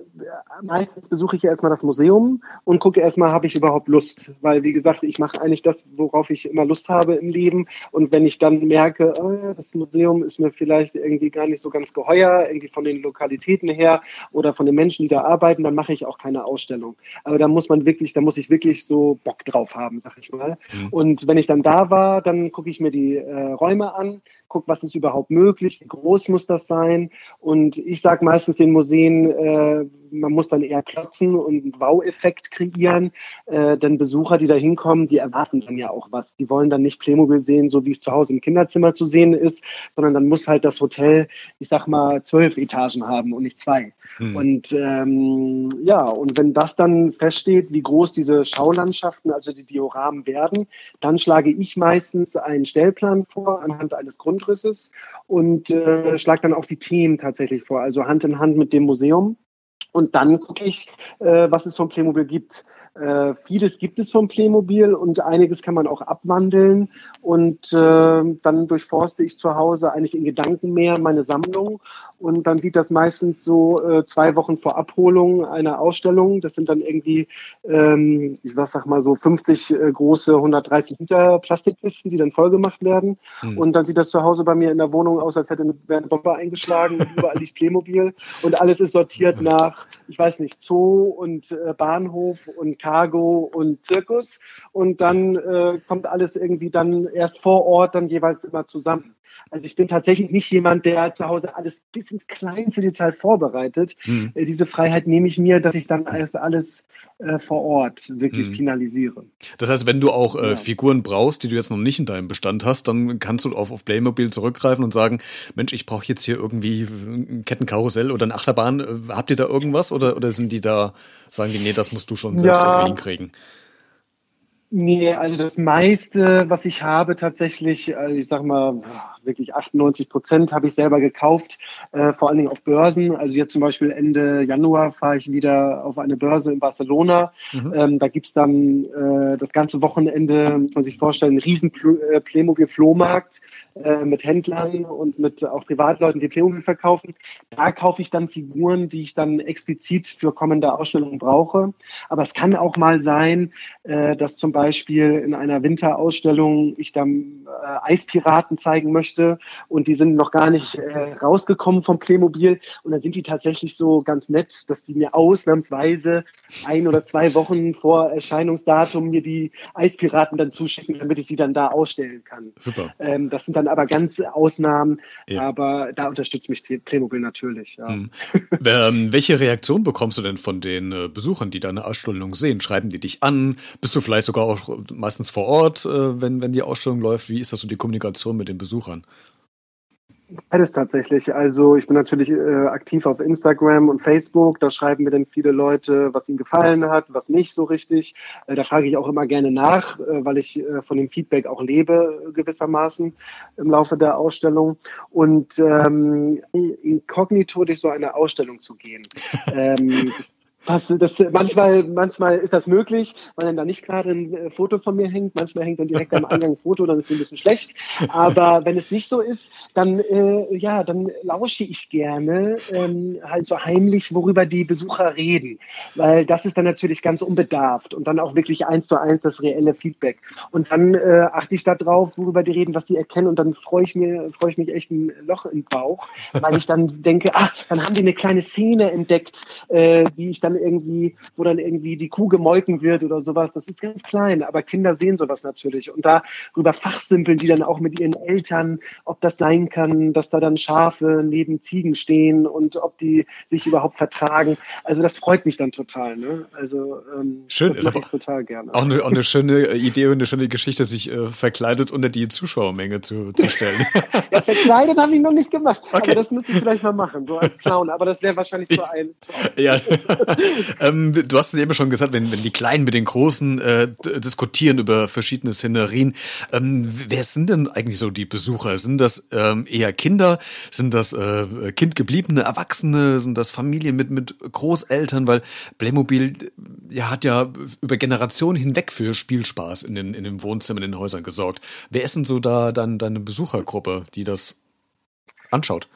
meistens 0.60 1.08
besuche 1.08 1.36
ich 1.36 1.44
erstmal 1.44 1.70
das 1.70 1.82
Museum 1.82 2.42
und 2.64 2.78
gucke 2.78 3.00
erstmal, 3.00 3.32
habe 3.32 3.46
ich 3.46 3.56
überhaupt 3.56 3.88
Lust? 3.88 4.30
Weil, 4.42 4.62
wie 4.62 4.74
gesagt, 4.74 5.02
ich 5.04 5.18
mache 5.18 5.40
eigentlich 5.40 5.62
das, 5.62 5.86
worauf 5.96 6.28
ich 6.28 6.46
immer 6.50 6.66
Lust 6.66 6.90
habe 6.90 7.14
im 7.14 7.30
Leben. 7.30 7.66
Und 7.92 8.12
wenn 8.12 8.26
ich 8.26 8.38
dann 8.38 8.66
merke, 8.66 9.14
oh, 9.18 9.54
das 9.56 9.74
Museum 9.74 10.22
ist 10.22 10.38
mir 10.38 10.50
vielleicht 10.52 10.96
irgendwie 10.96 11.30
gar 11.30 11.46
nicht 11.46 11.62
so 11.62 11.70
ganz 11.70 11.94
geheuer, 11.94 12.46
irgendwie 12.46 12.68
von 12.68 12.84
den 12.84 13.00
Lokalitäten 13.00 13.70
her 13.70 14.02
oder 14.32 14.52
von 14.52 14.66
den 14.66 14.74
Menschen, 14.74 15.04
die 15.04 15.08
da 15.08 15.22
arbeiten, 15.22 15.64
dann 15.64 15.74
mache 15.74 15.94
ich 15.94 16.04
auch 16.04 16.18
keine 16.18 16.44
Ausstellung. 16.44 16.96
Aber 17.24 17.38
da 17.38 17.48
muss 17.48 17.70
man 17.70 17.86
wirklich, 17.86 18.12
da 18.12 18.20
muss 18.20 18.36
ich 18.36 18.50
wirklich 18.50 18.86
so 18.86 19.18
Bock 19.24 19.46
drauf 19.46 19.74
haben, 19.74 19.98
sag 20.02 20.18
ich 20.18 20.30
mal. 20.30 20.58
Mhm. 20.74 20.88
Und 20.90 21.26
wenn 21.26 21.38
ich 21.38 21.46
dann 21.46 21.62
da 21.62 21.88
war, 21.88 22.20
dann 22.20 22.52
gucke 22.52 22.68
ich 22.68 22.80
mir 22.80 22.90
die 22.90 23.16
äh, 23.16 23.52
Räume 23.52 23.94
an, 23.94 24.20
gucke, 24.48 24.68
was 24.68 24.82
ist 24.82 24.94
überhaupt 24.94 25.30
möglich, 25.30 25.80
wie 25.80 25.88
groß 25.88 26.28
muss 26.28 26.46
das 26.46 26.66
sein. 26.66 27.10
Und 27.38 27.78
ich 27.78 28.02
sage 28.02 28.09
meistens 28.20 28.56
den 28.56 28.70
Museen, 28.72 29.30
äh, 29.30 29.84
man 30.12 30.32
muss 30.32 30.48
dann 30.48 30.62
eher 30.62 30.82
klotzen 30.82 31.34
und 31.34 31.62
einen 31.62 31.74
Wow-Effekt 31.78 32.50
kreieren. 32.50 33.12
Äh, 33.46 33.76
denn 33.78 33.98
Besucher, 33.98 34.38
die 34.38 34.46
da 34.46 34.54
hinkommen, 34.54 35.08
die 35.08 35.18
erwarten 35.18 35.60
dann 35.60 35.78
ja 35.78 35.90
auch 35.90 36.08
was. 36.10 36.36
Die 36.36 36.48
wollen 36.48 36.70
dann 36.70 36.82
nicht 36.82 37.00
Playmobil 37.00 37.44
sehen, 37.44 37.70
so 37.70 37.84
wie 37.84 37.92
es 37.92 38.00
zu 38.00 38.12
Hause 38.12 38.32
im 38.32 38.40
Kinderzimmer 38.40 38.94
zu 38.94 39.06
sehen 39.06 39.32
ist, 39.32 39.64
sondern 39.94 40.14
dann 40.14 40.28
muss 40.28 40.48
halt 40.48 40.64
das 40.64 40.80
Hotel, 40.80 41.28
ich 41.58 41.68
sag 41.68 41.86
mal, 41.86 42.22
zwölf 42.22 42.56
Etagen 42.56 43.06
haben 43.06 43.32
und 43.32 43.42
nicht 43.42 43.58
zwei. 43.58 43.92
Mhm. 44.18 44.36
Und 44.36 44.72
ähm, 44.72 45.78
ja, 45.82 46.04
und 46.04 46.38
wenn 46.38 46.52
das 46.52 46.76
dann 46.76 47.12
feststeht, 47.12 47.72
wie 47.72 47.82
groß 47.82 48.12
diese 48.12 48.44
Schaulandschaften, 48.44 49.30
also 49.30 49.52
die 49.52 49.64
Dioramen 49.64 50.26
werden, 50.26 50.66
dann 51.00 51.18
schlage 51.18 51.50
ich 51.50 51.76
meistens 51.76 52.36
einen 52.36 52.64
Stellplan 52.64 53.26
vor 53.26 53.62
anhand 53.62 53.94
eines 53.94 54.18
Grundrisses 54.18 54.90
und 55.26 55.70
äh, 55.70 56.18
schlage 56.18 56.42
dann 56.42 56.54
auch 56.54 56.64
die 56.64 56.76
Themen 56.76 57.18
tatsächlich 57.18 57.64
vor, 57.64 57.80
also 57.80 58.04
Hand 58.04 58.24
in 58.24 58.38
Hand 58.38 58.56
mit 58.56 58.72
dem 58.72 58.84
Museum. 58.84 59.36
Und 59.92 60.14
dann 60.14 60.40
gucke 60.40 60.64
ich, 60.64 60.88
äh, 61.18 61.50
was 61.50 61.66
es 61.66 61.76
vom 61.76 61.88
Playmobil 61.88 62.24
gibt. 62.24 62.64
Äh, 62.94 63.34
vieles 63.44 63.78
gibt 63.78 63.98
es 63.98 64.10
vom 64.10 64.28
Playmobil 64.28 64.94
und 64.94 65.20
einiges 65.20 65.62
kann 65.62 65.74
man 65.74 65.86
auch 65.86 66.00
abwandeln. 66.00 66.88
Und 67.22 67.72
äh, 67.72 67.76
dann 68.42 68.66
durchforste 68.66 69.22
ich 69.22 69.38
zu 69.38 69.54
Hause 69.54 69.92
eigentlich 69.92 70.14
in 70.14 70.24
Gedanken 70.24 70.72
mehr 70.72 70.98
meine 70.98 71.24
Sammlung. 71.24 71.80
Und 72.20 72.46
dann 72.46 72.58
sieht 72.58 72.76
das 72.76 72.90
meistens 72.90 73.42
so 73.42 73.82
äh, 73.82 74.04
zwei 74.04 74.36
Wochen 74.36 74.58
vor 74.58 74.76
Abholung 74.76 75.44
einer 75.44 75.80
Ausstellung. 75.80 76.40
Das 76.40 76.54
sind 76.54 76.68
dann 76.68 76.80
irgendwie, 76.80 77.28
ähm, 77.64 78.38
ich 78.42 78.56
was 78.56 78.72
sag 78.72 78.86
mal 78.86 79.02
so 79.02 79.14
50 79.14 79.70
äh, 79.70 79.92
große 79.92 80.34
130 80.34 80.98
Liter 80.98 81.38
Plastikkisten, 81.38 82.10
die 82.10 82.16
dann 82.16 82.32
vollgemacht 82.32 82.84
werden. 82.84 83.18
Mhm. 83.42 83.58
Und 83.58 83.72
dann 83.72 83.86
sieht 83.86 83.98
das 83.98 84.10
zu 84.10 84.22
Hause 84.22 84.44
bei 84.44 84.54
mir 84.54 84.70
in 84.70 84.78
der 84.78 84.92
Wohnung 84.92 85.18
aus, 85.18 85.36
als 85.36 85.50
hätte 85.50 85.62
eine 85.62 86.02
Bombe 86.02 86.34
eingeschlagen. 86.34 86.98
und 87.00 87.08
überall 87.16 87.38
liegt 87.38 87.54
Playmobil 87.54 88.14
und 88.42 88.60
alles 88.60 88.80
ist 88.80 88.92
sortiert 88.92 89.40
nach, 89.40 89.86
ich 90.08 90.18
weiß 90.18 90.40
nicht, 90.40 90.62
Zoo 90.62 91.04
und 91.04 91.50
äh, 91.52 91.72
Bahnhof 91.74 92.48
und 92.56 92.78
Cargo 92.78 93.50
und 93.52 93.84
Zirkus 93.84 94.40
und 94.72 95.00
dann 95.00 95.36
äh, 95.36 95.80
kommt 95.88 96.06
alles 96.06 96.36
irgendwie 96.36 96.70
dann 96.70 97.06
erst 97.06 97.40
vor 97.40 97.64
Ort 97.66 97.94
dann 97.94 98.08
jeweils 98.08 98.44
immer 98.44 98.66
zusammen. 98.66 99.14
Also 99.50 99.66
ich 99.66 99.74
bin 99.74 99.88
tatsächlich 99.88 100.30
nicht 100.30 100.50
jemand, 100.50 100.84
der 100.86 101.14
zu 101.14 101.26
Hause 101.26 101.56
alles 101.56 101.82
bis 101.92 102.10
ins 102.10 102.26
kleinste 102.26 102.80
Detail 102.80 103.12
vorbereitet. 103.12 103.96
Mhm. 104.04 104.32
Diese 104.34 104.66
Freiheit 104.66 105.06
nehme 105.06 105.26
ich 105.26 105.38
mir, 105.38 105.60
dass 105.60 105.74
ich 105.74 105.86
dann 105.86 106.06
erst 106.06 106.36
alles 106.36 106.84
äh, 107.18 107.38
vor 107.38 107.62
Ort 107.62 108.08
wirklich 108.08 108.48
mhm. 108.48 108.54
finalisiere. 108.54 109.24
Das 109.58 109.68
heißt, 109.68 109.86
wenn 109.86 110.00
du 110.00 110.10
auch 110.10 110.36
äh, 110.36 110.50
ja. 110.50 110.56
Figuren 110.56 111.02
brauchst, 111.02 111.42
die 111.42 111.48
du 111.48 111.56
jetzt 111.56 111.70
noch 111.70 111.76
nicht 111.76 111.98
in 111.98 112.06
deinem 112.06 112.28
Bestand 112.28 112.64
hast, 112.64 112.88
dann 112.88 113.18
kannst 113.18 113.44
du 113.44 113.54
auf, 113.54 113.72
auf 113.72 113.84
Playmobil 113.84 114.30
zurückgreifen 114.30 114.84
und 114.84 114.94
sagen, 114.94 115.18
Mensch, 115.54 115.72
ich 115.72 115.84
brauche 115.84 116.06
jetzt 116.06 116.24
hier 116.24 116.36
irgendwie 116.36 116.82
ein 116.82 117.44
Kettenkarussell 117.44 118.10
oder 118.10 118.24
eine 118.24 118.34
Achterbahn. 118.34 118.80
Äh, 118.80 118.84
habt 119.08 119.30
ihr 119.30 119.36
da 119.36 119.46
irgendwas 119.46 119.90
oder, 119.92 120.16
oder 120.16 120.30
sind 120.30 120.52
die 120.52 120.60
da, 120.60 120.92
sagen 121.28 121.52
die, 121.52 121.58
nee, 121.58 121.72
das 121.72 121.92
musst 121.92 122.10
du 122.10 122.16
schon 122.16 122.38
selbst 122.38 122.60
ja. 122.60 122.72
irgendwie 122.72 122.86
hinkriegen? 122.86 123.32
Nee, 124.72 125.12
also 125.14 125.36
das 125.36 125.58
meiste, 125.58 126.44
was 126.48 126.64
ich 126.64 126.84
habe, 126.84 127.16
tatsächlich, 127.16 127.96
also 127.96 128.14
ich 128.14 128.28
sag 128.28 128.44
mal, 128.44 128.80
wirklich 129.24 129.52
98 129.52 130.08
Prozent 130.08 130.52
habe 130.52 130.68
ich 130.68 130.74
selber 130.74 131.00
gekauft, 131.00 131.58
äh, 131.90 132.12
vor 132.12 132.28
allen 132.28 132.38
Dingen 132.38 132.48
auf 132.48 132.62
Börsen. 132.62 133.16
Also 133.16 133.36
jetzt 133.36 133.52
zum 133.52 133.62
Beispiel 133.62 133.90
Ende 133.90 134.42
Januar 134.42 134.92
fahre 134.92 135.16
ich 135.16 135.32
wieder 135.32 135.84
auf 135.84 135.98
eine 135.98 136.16
Börse 136.16 136.52
in 136.52 136.60
Barcelona. 136.60 137.32
Mhm. 137.52 137.74
Ähm, 137.74 137.98
da 137.98 138.06
gibt's 138.06 138.32
dann 138.32 138.84
äh, 138.84 139.36
das 139.38 139.52
ganze 139.52 139.82
Wochenende, 139.82 140.56
muss 140.58 140.74
man 140.74 140.84
sich 140.84 140.98
vorstellen, 140.98 141.32
einen 141.32 141.40
riesen 141.40 141.72
äh, 142.12 142.20
Playmobil-Flohmarkt 142.20 143.40
äh, 143.76 144.04
mit 144.04 144.24
Händlern 144.24 144.84
und 144.84 145.18
mit 145.18 145.44
auch 145.44 145.64
Privatleuten, 145.64 146.20
die 146.20 146.28
Playmobil 146.28 146.62
verkaufen. 146.62 147.14
Da 147.50 147.72
kaufe 147.72 148.02
ich 148.02 148.10
dann 148.10 148.28
Figuren, 148.28 148.88
die 148.88 149.02
ich 149.02 149.14
dann 149.14 149.40
explizit 149.40 150.06
für 150.06 150.32
kommende 150.32 150.72
Ausstellungen 150.72 151.18
brauche. 151.18 151.72
Aber 152.08 152.22
es 152.22 152.34
kann 152.34 152.56
auch 152.56 152.76
mal 152.76 153.00
sein, 153.00 153.52
äh, 153.84 154.16
dass 154.16 154.36
zum 154.36 154.52
Beispiel 154.52 155.12
in 155.12 155.34
einer 155.34 155.62
Winterausstellung 155.62 156.74
ich 156.78 156.92
dann 156.92 157.46
äh, 157.46 157.92
Eispiraten 157.92 158.58
zeigen 158.58 158.92
möchte 158.92 159.38
und 159.68 159.86
die 159.86 159.94
sind 159.94 160.16
noch 160.16 160.30
gar 160.30 160.50
nicht 160.50 160.74
äh, 160.76 161.14
rausgekommen 161.14 161.82
vom 161.82 161.98
Playmobil 161.98 162.60
und 162.82 162.92
dann 162.92 163.00
sind 163.00 163.14
die 163.14 163.22
tatsächlich 163.22 163.76
so 163.76 164.02
ganz 164.02 164.28
nett, 164.28 164.64
dass 164.68 164.84
die 164.84 164.94
mir 164.94 165.14
ausnahmsweise 165.14 166.24
ein 166.66 166.88
oder 166.88 167.04
zwei 167.04 167.34
Wochen 167.34 167.74
vor 167.74 168.10
Erscheinungsdatum 168.10 169.10
mir 169.10 169.22
die 169.22 169.52
Eispiraten 169.74 170.38
dann 170.38 170.50
zuschicken, 170.50 170.98
damit 170.98 171.18
ich 171.18 171.26
sie 171.26 171.36
dann 171.36 171.54
da 171.54 171.68
ausstellen 171.68 172.24
kann. 172.24 172.52
Super. 172.58 172.92
Ähm, 172.98 173.30
das 173.30 173.44
sind 173.44 173.56
dann 173.60 173.68
aber 173.68 173.86
ganz 173.86 174.20
Ausnahmen. 174.20 175.00
Ja. 175.28 175.42
Aber 175.42 175.92
da 175.94 176.08
unterstützt 176.08 176.48
mich 176.48 176.62
Playmobil 176.84 177.20
natürlich. 177.20 177.76
Ja. 177.76 177.88
Hm. 177.88 178.10
Ähm, 178.66 179.12
welche 179.12 179.40
Reaktion 179.40 179.84
bekommst 179.84 180.18
du 180.18 180.22
denn 180.22 180.36
von 180.36 180.60
den 180.60 180.92
äh, 180.92 181.08
Besuchern, 181.08 181.50
die 181.50 181.60
deine 181.60 181.84
Ausstellung 181.84 182.34
sehen? 182.34 182.60
Schreiben 182.60 182.88
die 182.88 183.00
dich 183.00 183.22
an? 183.22 183.56
Bist 183.80 183.94
du 183.96 184.00
vielleicht 184.00 184.26
sogar 184.26 184.44
auch 184.44 184.78
meistens 184.92 185.30
vor 185.30 185.46
Ort, 185.46 185.84
äh, 185.86 186.20
wenn, 186.20 186.42
wenn 186.42 186.52
die 186.52 186.62
Ausstellung 186.62 187.00
läuft? 187.00 187.28
Wie 187.28 187.40
ist 187.40 187.52
das 187.52 187.60
so 187.60 187.68
die 187.68 187.76
Kommunikation 187.76 188.36
mit 188.36 188.48
den 188.48 188.58
Besuchern? 188.58 189.02
Beides 190.48 190.70
tatsächlich. 190.70 191.34
Also 191.34 191.76
ich 191.76 191.86
bin 191.86 191.96
natürlich 191.96 192.30
äh, 192.30 192.66
aktiv 192.66 193.04
auf 193.06 193.20
Instagram 193.20 193.88
und 193.88 194.00
Facebook. 194.00 194.60
Da 194.60 194.70
schreiben 194.70 195.04
mir 195.04 195.10
dann 195.10 195.26
viele 195.26 195.50
Leute, 195.50 196.14
was 196.14 196.28
ihnen 196.28 196.38
gefallen 196.38 196.84
hat, 196.88 197.06
was 197.08 197.28
nicht 197.28 197.52
so 197.52 197.64
richtig. 197.64 198.14
Äh, 198.46 198.54
da 198.54 198.64
frage 198.64 198.88
ich 198.88 198.96
auch 198.96 199.08
immer 199.08 199.26
gerne 199.26 199.50
nach, 199.50 199.98
äh, 199.98 200.24
weil 200.24 200.38
ich 200.38 200.60
äh, 200.60 200.82
von 200.82 200.98
dem 200.98 201.08
Feedback 201.08 201.46
auch 201.46 201.62
lebe 201.62 202.32
gewissermaßen 202.32 203.12
im 203.56 203.70
Laufe 203.70 203.96
der 203.96 204.18
Ausstellung. 204.18 204.76
Und 205.10 205.58
ähm, 205.58 206.40
inkognito 206.52 207.64
durch 207.64 207.80
so 207.80 207.88
eine 207.88 208.14
Ausstellung 208.14 208.60
zu 208.60 208.76
gehen. 208.76 209.02
ähm, 209.56 210.10
was, 210.66 210.86
das, 210.88 211.14
manchmal, 211.32 211.84
manchmal 211.84 212.38
ist 212.38 212.52
das 212.52 212.66
möglich, 212.66 213.14
weil 213.36 213.46
dann 213.46 213.56
da 213.56 213.64
nicht 213.64 213.82
gerade 213.82 214.10
ein 214.10 214.34
äh, 214.34 214.50
Foto 214.50 214.78
von 214.78 214.96
mir 214.96 215.08
hängt. 215.08 215.34
Manchmal 215.34 215.64
hängt 215.64 215.80
dann 215.80 215.88
direkt 215.88 216.14
am 216.14 216.24
Eingang 216.24 216.52
ein 216.52 216.56
Foto, 216.56 216.86
dann 216.86 216.98
ist 216.98 217.10
es 217.10 217.16
ein 217.16 217.18
bisschen 217.18 217.38
schlecht. 217.38 217.74
Aber 218.08 218.64
wenn 218.64 218.76
es 218.76 218.90
nicht 218.90 219.08
so 219.08 219.20
ist, 219.20 219.50
dann, 219.74 220.00
äh, 220.00 220.54
ja, 220.56 220.84
dann 220.84 221.10
lausche 221.22 221.64
ich 221.64 221.88
gerne 221.88 222.56
ähm, 222.72 223.18
halt 223.24 223.46
so 223.46 223.58
heimlich, 223.58 224.14
worüber 224.14 224.46
die 224.46 224.64
Besucher 224.64 225.16
reden. 225.16 225.58
Weil 225.94 226.26
das 226.26 226.44
ist 226.44 226.56
dann 226.56 226.64
natürlich 226.64 227.02
ganz 227.02 227.22
unbedarft 227.22 227.94
und 227.94 228.06
dann 228.06 228.20
auch 228.20 228.34
wirklich 228.34 228.66
eins 228.66 228.86
zu 228.86 229.00
eins 229.00 229.22
das 229.22 229.42
reelle 229.42 229.74
Feedback. 229.74 230.18
Und 230.50 230.70
dann 230.70 230.94
äh, 230.94 231.28
achte 231.32 231.54
ich 231.54 231.64
da 231.64 231.74
drauf, 231.74 232.12
worüber 232.16 232.42
die 232.42 232.52
reden, 232.52 232.74
was 232.74 232.84
die 232.84 232.96
erkennen 232.96 233.28
und 233.28 233.38
dann 233.38 233.54
freue 233.54 233.84
ich 233.84 233.94
mir, 233.94 234.30
freue 234.38 234.50
ich 234.50 234.58
mich 234.58 234.68
echt 234.74 234.90
ein 234.90 235.12
Loch 235.26 235.46
im 235.46 235.64
Bauch, 235.64 236.06
weil 236.40 236.56
ich 236.56 236.66
dann 236.66 237.02
denke, 237.02 237.30
ach, 237.34 237.54
dann 237.68 237.82
haben 237.82 237.94
die 237.94 238.00
eine 238.00 238.12
kleine 238.12 238.42
Szene 238.42 238.90
entdeckt, 238.92 239.40
äh, 239.68 240.04
die 240.16 240.30
ich 240.30 240.40
dann 240.40 240.56
irgendwie, 240.60 241.16
wo 241.36 241.44
dann 241.44 241.58
irgendwie 241.58 241.96
die 241.96 242.08
Kuh 242.08 242.28
gemolken 242.28 242.82
wird 242.82 243.02
oder 243.02 243.22
sowas. 243.22 243.52
Das 243.52 243.66
ist 243.66 243.80
ganz 243.80 244.02
klein, 244.02 244.42
aber 244.42 244.62
Kinder 244.62 244.94
sehen 244.94 245.16
sowas 245.16 245.42
natürlich. 245.42 245.92
Und 245.92 246.04
darüber 246.04 246.72
fachsimpeln 246.72 247.38
die 247.38 247.48
dann 247.48 247.62
auch 247.62 247.80
mit 247.80 247.98
ihren 247.98 248.14
Eltern, 248.14 248.78
ob 249.04 249.20
das 249.20 249.38
sein 249.38 249.68
kann, 249.68 250.12
dass 250.12 250.30
da 250.30 250.40
dann 250.40 250.56
Schafe 250.56 251.22
neben 251.24 251.60
Ziegen 251.60 251.94
stehen 251.94 252.46
und 252.46 252.76
ob 252.76 252.98
die 252.98 253.26
sich 253.48 253.66
überhaupt 253.66 253.96
vertragen. 253.96 254.56
Also 254.84 255.02
das 255.02 255.18
freut 255.18 255.46
mich 255.46 255.56
dann 255.56 255.72
total. 255.72 256.16
Ne? 256.16 256.46
Also 256.52 257.00
ähm, 257.18 257.44
Schön, 257.48 257.70
das 257.70 257.80
ist 257.80 257.86
aber 257.88 258.00
total 258.00 258.44
gerne. 258.44 258.74
Auch 258.74 258.82
eine, 258.82 259.02
auch 259.02 259.10
eine 259.10 259.24
schöne 259.24 259.74
Idee 259.74 260.06
und 260.06 260.14
eine 260.14 260.26
schöne 260.26 260.48
Geschichte, 260.48 260.84
sich 260.84 261.10
äh, 261.10 261.26
verkleidet 261.26 261.90
unter 261.90 262.08
die 262.08 262.28
Zuschauermenge 262.28 263.00
zu, 263.00 263.32
zu 263.32 263.48
stellen. 263.48 263.86
ja, 264.30 264.42
verkleidet 264.42 264.98
habe 264.98 265.14
ich 265.14 265.22
noch 265.22 265.32
nicht 265.32 265.50
gemacht, 265.50 265.80
okay. 265.92 266.12
aber 266.12 266.14
das 266.14 266.30
müsste 266.30 266.52
ich 266.52 266.58
vielleicht 266.58 266.82
mal 266.82 266.92
machen, 266.92 267.26
so 267.26 267.38
als 267.38 267.56
Clown. 267.58 267.90
Aber 267.90 268.04
das 268.04 268.22
wäre 268.22 268.36
wahrscheinlich 268.36 268.68
so 268.70 268.82
ein. 268.82 269.14
ja. 269.56 269.74
ähm, 270.80 271.12
du 271.12 271.38
hast 271.38 271.52
es 271.52 271.60
eben 271.60 271.74
schon 271.74 271.90
gesagt, 271.90 272.12
wenn, 272.12 272.30
wenn 272.30 272.42
die 272.42 272.50
Kleinen 272.50 272.84
mit 272.84 272.94
den 272.94 273.04
Großen 273.04 273.60
äh, 273.60 273.88
diskutieren 274.16 274.78
über 274.78 275.08
verschiedene 275.08 275.52
Szenerien. 275.52 276.14
Ähm, 276.52 276.84
wer 276.86 277.24
sind 277.24 277.50
denn 277.50 277.68
eigentlich 277.68 277.98
so 277.98 278.10
die 278.10 278.24
Besucher? 278.24 278.76
Sind 278.78 278.98
das 278.98 279.28
ähm, 279.30 279.66
eher 279.68 279.92
Kinder? 279.92 280.38
Sind 280.70 280.94
das 280.94 281.12
äh, 281.12 281.72
kindgebliebene 281.72 282.42
Erwachsene? 282.42 283.20
Sind 283.20 283.36
das 283.36 283.50
Familien 283.50 283.96
mit, 283.96 284.10
mit 284.10 284.34
Großeltern? 284.40 285.26
Weil 285.26 285.42
Playmobil 285.78 286.36
ja, 286.88 287.10
hat 287.10 287.24
ja 287.24 287.52
über 287.80 287.96
Generationen 287.96 288.58
hinweg 288.58 288.92
für 288.92 289.14
Spielspaß 289.14 289.84
in 289.84 289.94
den, 289.94 290.14
in 290.14 290.24
den 290.24 290.42
Wohnzimmern, 290.42 290.82
in 290.82 290.92
den 290.92 290.98
Häusern 290.98 291.22
gesorgt. 291.22 291.60
Wer 291.90 292.02
ist 292.02 292.16
denn 292.16 292.24
so 292.24 292.38
da 292.38 292.72
dann 292.72 292.98
deine 292.98 293.20
Besuchergruppe, 293.20 294.04
die 294.14 294.24
das 294.24 294.60
anschaut? 295.50 295.88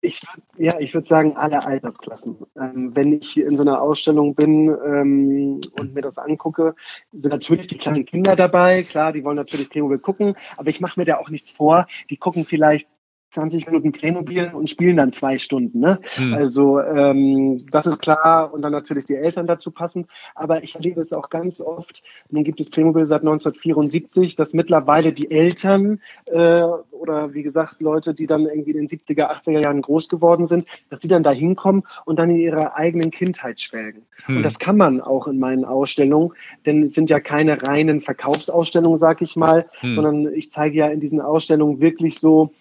Ich, 0.00 0.20
ja, 0.56 0.78
ich 0.78 0.94
würde 0.94 1.08
sagen, 1.08 1.36
alle 1.36 1.64
Altersklassen. 1.64 2.36
Ähm, 2.56 2.94
wenn 2.94 3.12
ich 3.14 3.36
in 3.36 3.56
so 3.56 3.62
einer 3.62 3.82
Ausstellung 3.82 4.34
bin 4.34 4.68
ähm, 4.68 5.60
und 5.78 5.94
mir 5.94 6.02
das 6.02 6.18
angucke, 6.18 6.76
sind 7.10 7.30
natürlich 7.30 7.66
die 7.66 7.78
kleinen 7.78 8.04
Kinder 8.04 8.36
dabei. 8.36 8.82
Klar, 8.84 9.12
die 9.12 9.24
wollen 9.24 9.36
natürlich 9.36 9.70
Playmobil 9.70 9.98
gucken, 9.98 10.36
aber 10.56 10.70
ich 10.70 10.80
mache 10.80 11.00
mir 11.00 11.04
da 11.04 11.18
auch 11.18 11.30
nichts 11.30 11.50
vor. 11.50 11.84
Die 12.10 12.16
gucken 12.16 12.44
vielleicht 12.44 12.88
20 13.30 13.66
Minuten 13.66 13.92
Playmobil 13.92 14.50
und 14.54 14.70
spielen 14.70 14.96
dann 14.96 15.12
zwei 15.12 15.36
Stunden. 15.36 15.80
Ne? 15.80 15.98
Hm. 16.14 16.34
Also 16.34 16.80
ähm, 16.80 17.62
das 17.70 17.86
ist 17.86 18.00
klar 18.00 18.52
und 18.52 18.62
dann 18.62 18.72
natürlich 18.72 19.04
die 19.04 19.16
Eltern 19.16 19.46
dazu 19.46 19.70
passen. 19.70 20.06
Aber 20.34 20.62
ich 20.62 20.74
erlebe 20.74 21.00
es 21.00 21.12
auch 21.12 21.28
ganz 21.28 21.60
oft, 21.60 22.02
nun 22.30 22.44
gibt 22.44 22.58
es 22.60 22.70
Playmobil 22.70 23.04
seit 23.04 23.20
1974, 23.20 24.36
dass 24.36 24.54
mittlerweile 24.54 25.12
die 25.12 25.30
Eltern 25.30 26.00
äh, 26.26 26.62
oder 26.90 27.34
wie 27.34 27.42
gesagt 27.42 27.82
Leute, 27.82 28.14
die 28.14 28.26
dann 28.26 28.46
irgendwie 28.46 28.70
in 28.70 28.86
den 28.86 28.88
70er, 28.88 29.30
80er 29.30 29.62
Jahren 29.62 29.82
groß 29.82 30.08
geworden 30.08 30.46
sind, 30.46 30.66
dass 30.88 31.00
die 31.00 31.08
dann 31.08 31.22
da 31.22 31.30
hinkommen 31.30 31.82
und 32.06 32.18
dann 32.18 32.30
in 32.30 32.36
ihrer 32.36 32.76
eigenen 32.76 33.10
Kindheit 33.10 33.60
schwelgen. 33.60 34.02
Hm. 34.24 34.38
Und 34.38 34.42
das 34.42 34.58
kann 34.58 34.78
man 34.78 35.02
auch 35.02 35.28
in 35.28 35.38
meinen 35.38 35.66
Ausstellungen, 35.66 36.32
denn 36.64 36.84
es 36.84 36.94
sind 36.94 37.10
ja 37.10 37.20
keine 37.20 37.62
reinen 37.62 38.00
Verkaufsausstellungen, 38.00 38.98
sag 38.98 39.20
ich 39.20 39.36
mal, 39.36 39.66
hm. 39.80 39.94
sondern 39.94 40.32
ich 40.32 40.50
zeige 40.50 40.78
ja 40.78 40.86
in 40.88 41.00
diesen 41.00 41.20
Ausstellungen 41.20 41.80
wirklich 41.80 42.18
so, 42.18 42.52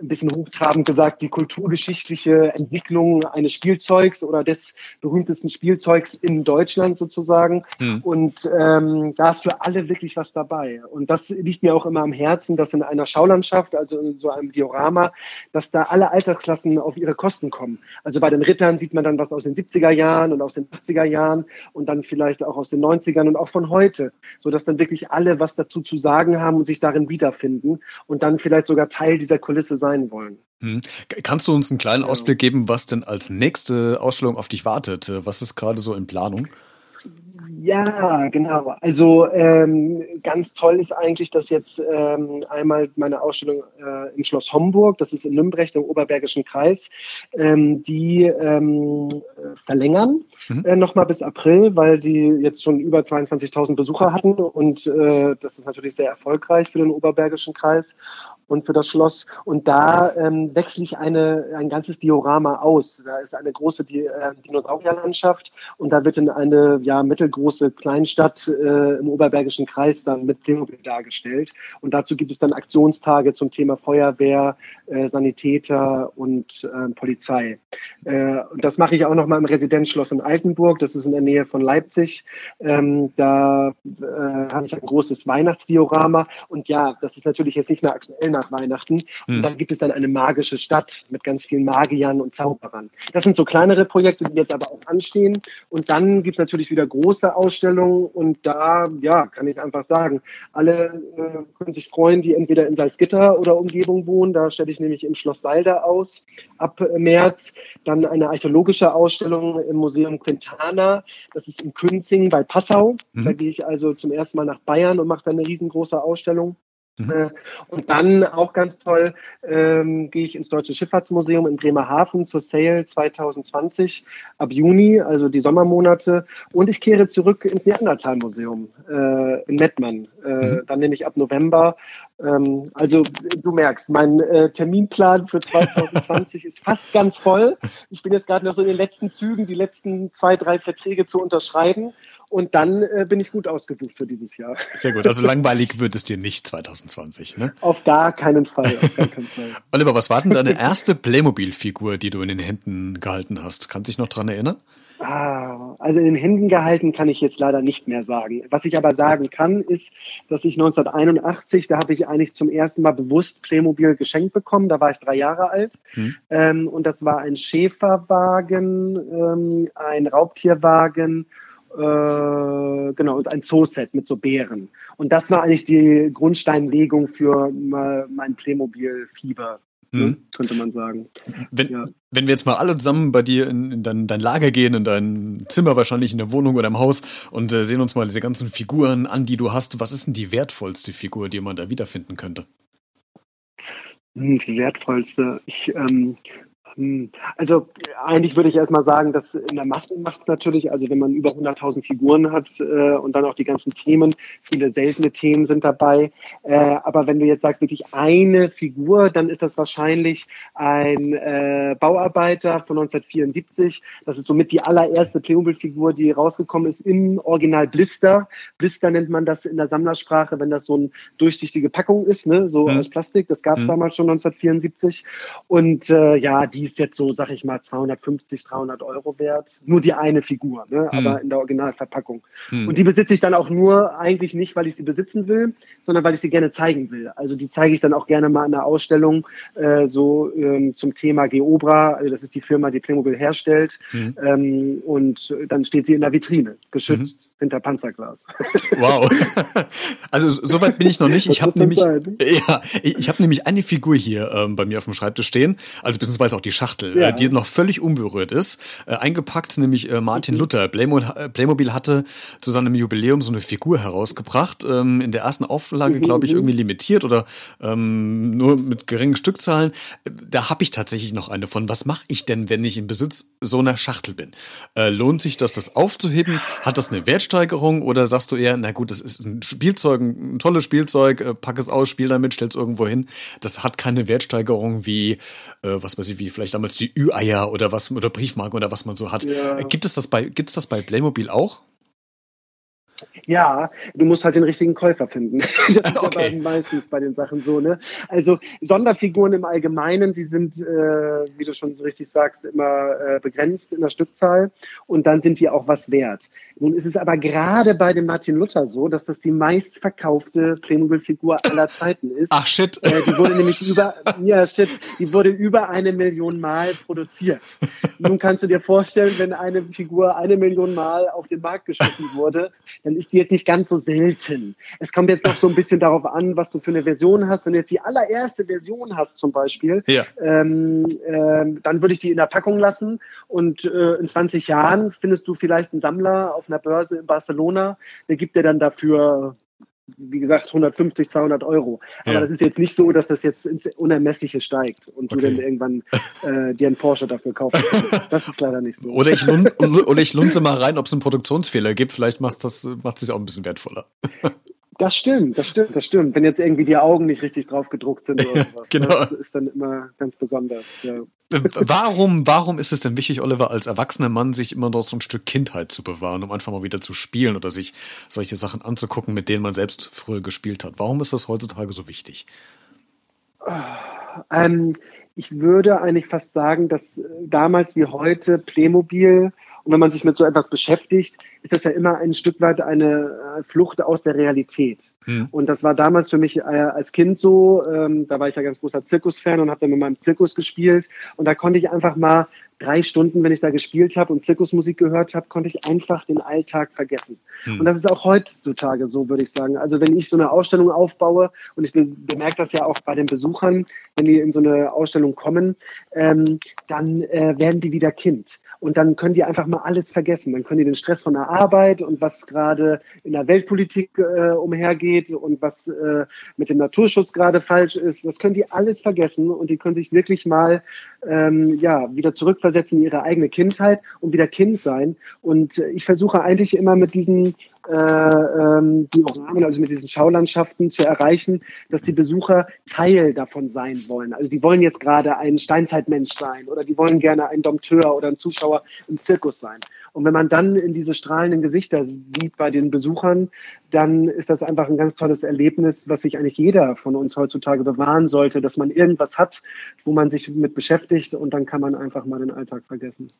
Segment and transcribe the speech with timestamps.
[0.00, 6.98] ein bisschen hochtrabend gesagt, die kulturgeschichtliche Entwicklung eines Spielzeugs oder des berühmtesten Spielzeugs in Deutschland
[6.98, 7.64] sozusagen.
[7.80, 8.00] Mhm.
[8.02, 10.80] Und ähm, da ist für alle wirklich was dabei.
[10.90, 14.30] Und das liegt mir auch immer am Herzen, dass in einer Schaulandschaft, also in so
[14.30, 15.12] einem Diorama,
[15.52, 17.78] dass da alle Altersklassen auf ihre Kosten kommen.
[18.04, 20.68] Also bei den Rittern sieht man dann was aus den 70er Jahren und aus den
[20.68, 24.64] 80er Jahren und dann vielleicht auch aus den 90ern und auch von heute, so dass
[24.64, 28.66] dann wirklich alle was dazu zu sagen haben und sich darin wiederfinden und dann vielleicht
[28.66, 30.38] sogar Teil dieser Kulisse sein wollen.
[30.60, 30.80] Hm.
[31.22, 35.12] Kannst du uns einen kleinen Ausblick geben, was denn als nächste Ausstellung auf dich wartet?
[35.24, 36.46] Was ist gerade so in Planung?
[37.62, 38.74] Ja, genau.
[38.80, 44.52] Also ähm, ganz toll ist eigentlich, dass jetzt ähm, einmal meine Ausstellung äh, im Schloss
[44.52, 46.90] Homburg, das ist in Nürnberg, im Oberbergischen Kreis,
[47.34, 49.22] ähm, die ähm,
[49.64, 50.64] verlängern mhm.
[50.64, 55.56] äh, nochmal bis April, weil die jetzt schon über 22.000 Besucher hatten und äh, das
[55.58, 57.94] ist natürlich sehr erfolgreich für den Oberbergischen Kreis
[58.48, 59.26] und für das Schloss.
[59.44, 63.02] Und da ähm, wechsle ich eine, ein ganzes Diorama aus.
[63.04, 68.48] Da ist eine große Di äh, Dinosaurierlandschaft und da wird in eine ja, mittelgroße Kleinstadt
[68.48, 71.52] äh, im Oberbergischen Kreis dann mit Playmobil dargestellt.
[71.80, 74.56] Und dazu gibt es dann Aktionstage zum Thema Feuerwehr,
[74.86, 77.58] äh, Sanitäter und äh, Polizei.
[78.04, 80.78] Äh, das mache ich auch nochmal im Residenzschloss in Altenburg.
[80.78, 82.24] Das ist in der Nähe von Leipzig.
[82.60, 86.26] Ähm, da äh, habe ich ein großes Weihnachtsdiorama.
[86.48, 88.94] Und ja, das ist natürlich jetzt nicht mehr aktuell nach Weihnachten.
[89.26, 89.42] Und mhm.
[89.42, 92.90] dann gibt es dann eine magische Stadt mit ganz vielen Magiern und Zauberern.
[93.12, 95.40] Das sind so kleinere Projekte, die jetzt aber auch anstehen.
[95.68, 98.06] Und dann gibt es natürlich wieder große Ausstellungen.
[98.06, 100.22] Und da, ja, kann ich einfach sagen,
[100.52, 104.32] alle äh, können sich freuen, die entweder in Salzgitter oder Umgebung wohnen.
[104.32, 106.24] Da stelle ich nämlich im Schloss Salda aus
[106.58, 107.52] ab März.
[107.84, 111.04] Dann eine archäologische Ausstellung im Museum Quintana.
[111.34, 112.96] Das ist in Künzing bei Passau.
[113.12, 113.24] Mhm.
[113.24, 116.56] Da gehe ich also zum ersten Mal nach Bayern und mache dann eine riesengroße Ausstellung.
[116.98, 117.10] Mhm.
[117.10, 117.30] Äh,
[117.68, 122.84] und dann auch ganz toll, ähm, gehe ich ins Deutsche Schifffahrtsmuseum in Bremerhaven zur Sale
[122.84, 124.04] 2020
[124.38, 126.26] ab Juni, also die Sommermonate.
[126.52, 130.08] Und ich kehre zurück ins Neandertal-Museum äh, in Mettmann.
[130.24, 130.62] Äh, mhm.
[130.66, 131.76] Dann nämlich ab November.
[132.20, 137.56] Ähm, also du merkst, mein äh, Terminplan für 2020 ist fast ganz voll.
[137.90, 141.06] Ich bin jetzt gerade noch so in den letzten Zügen, die letzten zwei, drei Verträge
[141.06, 141.92] zu unterschreiben.
[142.32, 144.56] Und dann äh, bin ich gut ausgebucht für dieses Jahr.
[144.74, 145.06] Sehr gut.
[145.06, 147.52] Also langweilig wird es dir nicht 2020, ne?
[147.60, 148.64] Auf gar keinen Fall.
[148.64, 149.50] Auf gar keinen Fall.
[149.72, 153.68] Oliver, was war denn deine erste Playmobil-Figur, die du in den Händen gehalten hast?
[153.68, 154.56] Kannst du dich noch dran erinnern?
[154.98, 158.44] Ah, also in den Händen gehalten kann ich jetzt leider nicht mehr sagen.
[158.48, 159.90] Was ich aber sagen kann, ist,
[160.30, 164.70] dass ich 1981, da habe ich eigentlich zum ersten Mal bewusst Playmobil geschenkt bekommen.
[164.70, 165.72] Da war ich drei Jahre alt.
[165.90, 166.14] Hm.
[166.30, 171.26] Ähm, und das war ein Schäferwagen, ähm, ein Raubtierwagen
[171.76, 174.68] äh, genau, und ein Zooset mit so Bären.
[174.96, 179.60] Und das war eigentlich die Grundsteinlegung für mein Playmobil-Fieber.
[179.94, 180.16] Ne, mhm.
[180.34, 181.06] könnte man sagen.
[181.50, 181.84] Wenn, ja.
[182.10, 184.84] wenn wir jetzt mal alle zusammen bei dir in, in dein, dein, Lager gehen, in
[184.84, 188.20] dein Zimmer wahrscheinlich, in der Wohnung oder im Haus und äh, sehen uns mal diese
[188.20, 191.68] ganzen Figuren an, die du hast, was ist denn die wertvollste Figur, die man da
[191.68, 192.46] wiederfinden könnte?
[194.16, 195.42] Hm, die wertvollste.
[195.44, 196.16] Ich ähm, hm,
[197.36, 197.68] also
[198.02, 201.12] eigentlich würde ich erstmal sagen, dass in der Masse macht es natürlich, also wenn man
[201.12, 205.64] über 100.000 Figuren hat äh, und dann auch die ganzen Themen, viele seltene Themen sind
[205.64, 206.12] dabei.
[206.42, 211.76] Äh, aber wenn du jetzt sagst, wirklich eine Figur, dann ist das wahrscheinlich ein äh,
[211.78, 213.82] Bauarbeiter von 1974.
[214.06, 218.28] Das ist somit die allererste Playmobil-Figur, die rausgekommen ist im Original Blister.
[218.58, 222.48] Blister nennt man das in der Sammlersprache, wenn das so eine durchsichtige Packung ist, ne?
[222.48, 222.78] so mhm.
[222.78, 223.28] aus Plastik.
[223.28, 223.68] Das gab es mhm.
[223.68, 225.04] damals schon 1974.
[225.48, 229.60] Und äh, ja, die die ist jetzt so, sag ich mal, 250, 300 Euro wert.
[229.64, 230.88] Nur die eine Figur, ne?
[230.92, 231.06] Hm.
[231.06, 232.22] aber in der Originalverpackung.
[232.50, 232.68] Hm.
[232.68, 235.54] Und die besitze ich dann auch nur eigentlich nicht, weil ich sie besitzen will,
[235.84, 237.08] sondern weil ich sie gerne zeigen will.
[237.16, 239.26] Also die zeige ich dann auch gerne mal in der Ausstellung
[239.56, 241.94] äh, so ähm, zum Thema Geobra.
[241.94, 243.80] Also das ist die Firma, die Playmobil herstellt.
[243.90, 244.14] Hm.
[244.22, 247.40] Ähm, und dann steht sie in der Vitrine, geschützt mhm.
[247.40, 248.24] hinter Panzerglas.
[248.76, 249.10] Wow.
[250.10, 251.26] Also soweit bin ich noch nicht.
[251.26, 254.84] Ich habe nämlich, ja, ich, ich habe nämlich eine Figur hier ähm, bei mir auf
[254.84, 257.08] dem Schreibtisch stehen, also beziehungsweise auch die Schachtel, ja.
[257.08, 260.68] äh, die noch völlig unberührt ist, äh, eingepackt, nämlich äh, Martin Luther.
[260.68, 262.04] Playmobil, äh, Playmobil hatte
[262.40, 266.32] zu seinem Jubiläum so eine Figur herausgebracht, ähm, in der ersten Auflage, mhm, glaube ich,
[266.32, 266.38] mhm.
[266.38, 267.24] irgendwie limitiert oder
[267.60, 269.72] ähm, nur mit geringen Stückzahlen.
[270.04, 271.68] Da habe ich tatsächlich noch eine von.
[271.68, 274.32] Was mache ich denn, wenn ich im Besitz so einer Schachtel bin?
[274.76, 276.40] Äh, lohnt sich das, das aufzuheben?
[276.62, 280.38] Hat das eine Wertsteigerung oder sagst du eher, na gut, das ist ein Spielzeug, ein
[280.38, 283.06] tolles Spielzeug, äh, pack es aus, spiel damit, stell es irgendwo hin.
[283.40, 285.18] Das hat keine Wertsteigerung wie, äh,
[285.62, 288.96] was weiß ich, wie vielleicht damals die Ü-Eier oder was oder Briefmarken oder was man
[288.96, 289.24] so hat.
[289.24, 289.62] Ja.
[289.62, 291.60] Gibt es das bei, gibt's das bei Playmobil auch?
[293.26, 295.40] Ja, du musst halt den richtigen Käufer finden.
[295.82, 296.32] Das ist okay.
[296.34, 297.78] aber meistens bei den Sachen so, ne?
[298.08, 300.64] Also Sonderfiguren im Allgemeinen, die sind, äh,
[301.36, 304.50] wie du schon so richtig sagst, immer äh, begrenzt in der Stückzahl
[304.86, 306.28] und dann sind die auch was wert.
[306.58, 311.36] Nun ist es aber gerade bei dem Martin Luther so, dass das die meistverkaufte Playmobil-Figur
[311.50, 312.28] aller Zeiten ist.
[312.30, 312.78] Ach shit.
[312.82, 317.40] Äh, die wurde nämlich über, ja shit, die wurde über eine Million Mal produziert.
[317.98, 322.06] Nun kannst du dir vorstellen, wenn eine Figur eine Million Mal auf den Markt geschmissen
[322.14, 322.50] wurde,
[322.84, 324.56] dann ist die jetzt nicht ganz so selten.
[324.78, 327.46] Es kommt jetzt noch so ein bisschen darauf an, was du für eine Version hast.
[327.46, 330.04] Wenn du jetzt die allererste Version hast zum Beispiel, ja.
[330.20, 334.92] ähm, ähm, dann würde ich die in der Packung lassen und äh, in 20 Jahren
[334.92, 337.78] findest du vielleicht einen Sammler auf einer Börse in Barcelona,
[338.08, 339.34] der gibt dir dann dafür
[339.96, 341.80] wie gesagt, 150, 200 Euro.
[342.04, 342.20] Aber ja.
[342.20, 345.22] das ist jetzt nicht so, dass das jetzt ins Unermessliche steigt und okay.
[345.22, 345.82] du dann irgendwann
[346.22, 347.62] äh, dir einen Porsche dafür kaufst.
[348.10, 348.90] Das ist leider nicht so.
[348.90, 351.92] Oder ich, lunze, oder ich lunze mal rein, ob es einen Produktionsfehler gibt.
[351.92, 353.86] Vielleicht macht das macht es auch ein bisschen wertvoller.
[354.82, 356.16] Das stimmt, das stimmt, das stimmt.
[356.16, 358.68] Wenn jetzt irgendwie die Augen nicht richtig drauf gedruckt sind oder sowas.
[358.68, 358.88] genau.
[358.88, 360.82] Das ist dann immer ganz besonders.
[360.82, 360.94] Ja.
[361.30, 365.00] Warum, warum ist es denn wichtig, Oliver, als erwachsener Mann sich immer noch so ein
[365.00, 367.74] Stück Kindheit zu bewahren, um einfach mal wieder zu spielen oder sich
[368.08, 370.72] solche Sachen anzugucken, mit denen man selbst früher gespielt hat?
[370.78, 372.26] Warum ist das heutzutage so wichtig?
[374.32, 374.72] Ähm,
[375.14, 379.30] ich würde eigentlich fast sagen, dass damals wie heute Playmobil
[379.64, 382.60] und wenn man sich mit so etwas beschäftigt, ist das ja immer ein Stück weit
[382.60, 384.78] eine äh, Flucht aus der Realität.
[385.06, 385.28] Mhm.
[385.30, 387.64] Und das war damals für mich äh, als Kind so.
[387.66, 390.86] Ähm, da war ich ja ganz großer Zirkusfan und habe dann mit meinem Zirkus gespielt.
[391.16, 392.26] Und da konnte ich einfach mal
[392.58, 396.20] drei Stunden, wenn ich da gespielt habe und Zirkusmusik gehört habe, konnte ich einfach den
[396.20, 397.18] Alltag vergessen.
[397.44, 397.60] Mhm.
[397.60, 399.56] Und das ist auch heutzutage so, würde ich sagen.
[399.56, 403.06] Also wenn ich so eine Ausstellung aufbaue und ich bemerke das ja auch bei den
[403.06, 405.56] Besuchern, wenn die in so eine Ausstellung kommen,
[405.94, 408.38] ähm, dann äh, werden die wieder Kind.
[408.62, 410.32] Und dann können die einfach mal alles vergessen.
[410.32, 414.30] Dann können die den Stress von der Arbeit und was gerade in der Weltpolitik äh,
[414.30, 419.30] umhergeht und was äh, mit dem Naturschutz gerade falsch ist, das können die alles vergessen
[419.30, 420.62] und die können sich wirklich mal
[421.08, 424.96] ähm, ja wieder zurückversetzen in ihre eigene Kindheit und wieder Kind sein.
[425.20, 427.34] Und äh, ich versuche eigentlich immer mit diesen
[427.68, 433.76] äh, ähm, Dioramen, also mit diesen Schaulandschaften zu erreichen, dass die Besucher Teil davon sein
[433.88, 434.12] wollen.
[434.12, 438.08] Also die wollen jetzt gerade ein Steinzeitmensch sein oder die wollen gerne ein Dompteur oder
[438.08, 439.60] ein Zuschauer im Zirkus sein.
[439.92, 443.30] Und wenn man dann in diese strahlenden Gesichter sieht bei den Besuchern,
[443.70, 447.62] dann ist das einfach ein ganz tolles Erlebnis, was sich eigentlich jeder von uns heutzutage
[447.62, 449.42] bewahren sollte, dass man irgendwas hat,
[449.84, 453.12] wo man sich mit beschäftigt und dann kann man einfach mal den Alltag vergessen.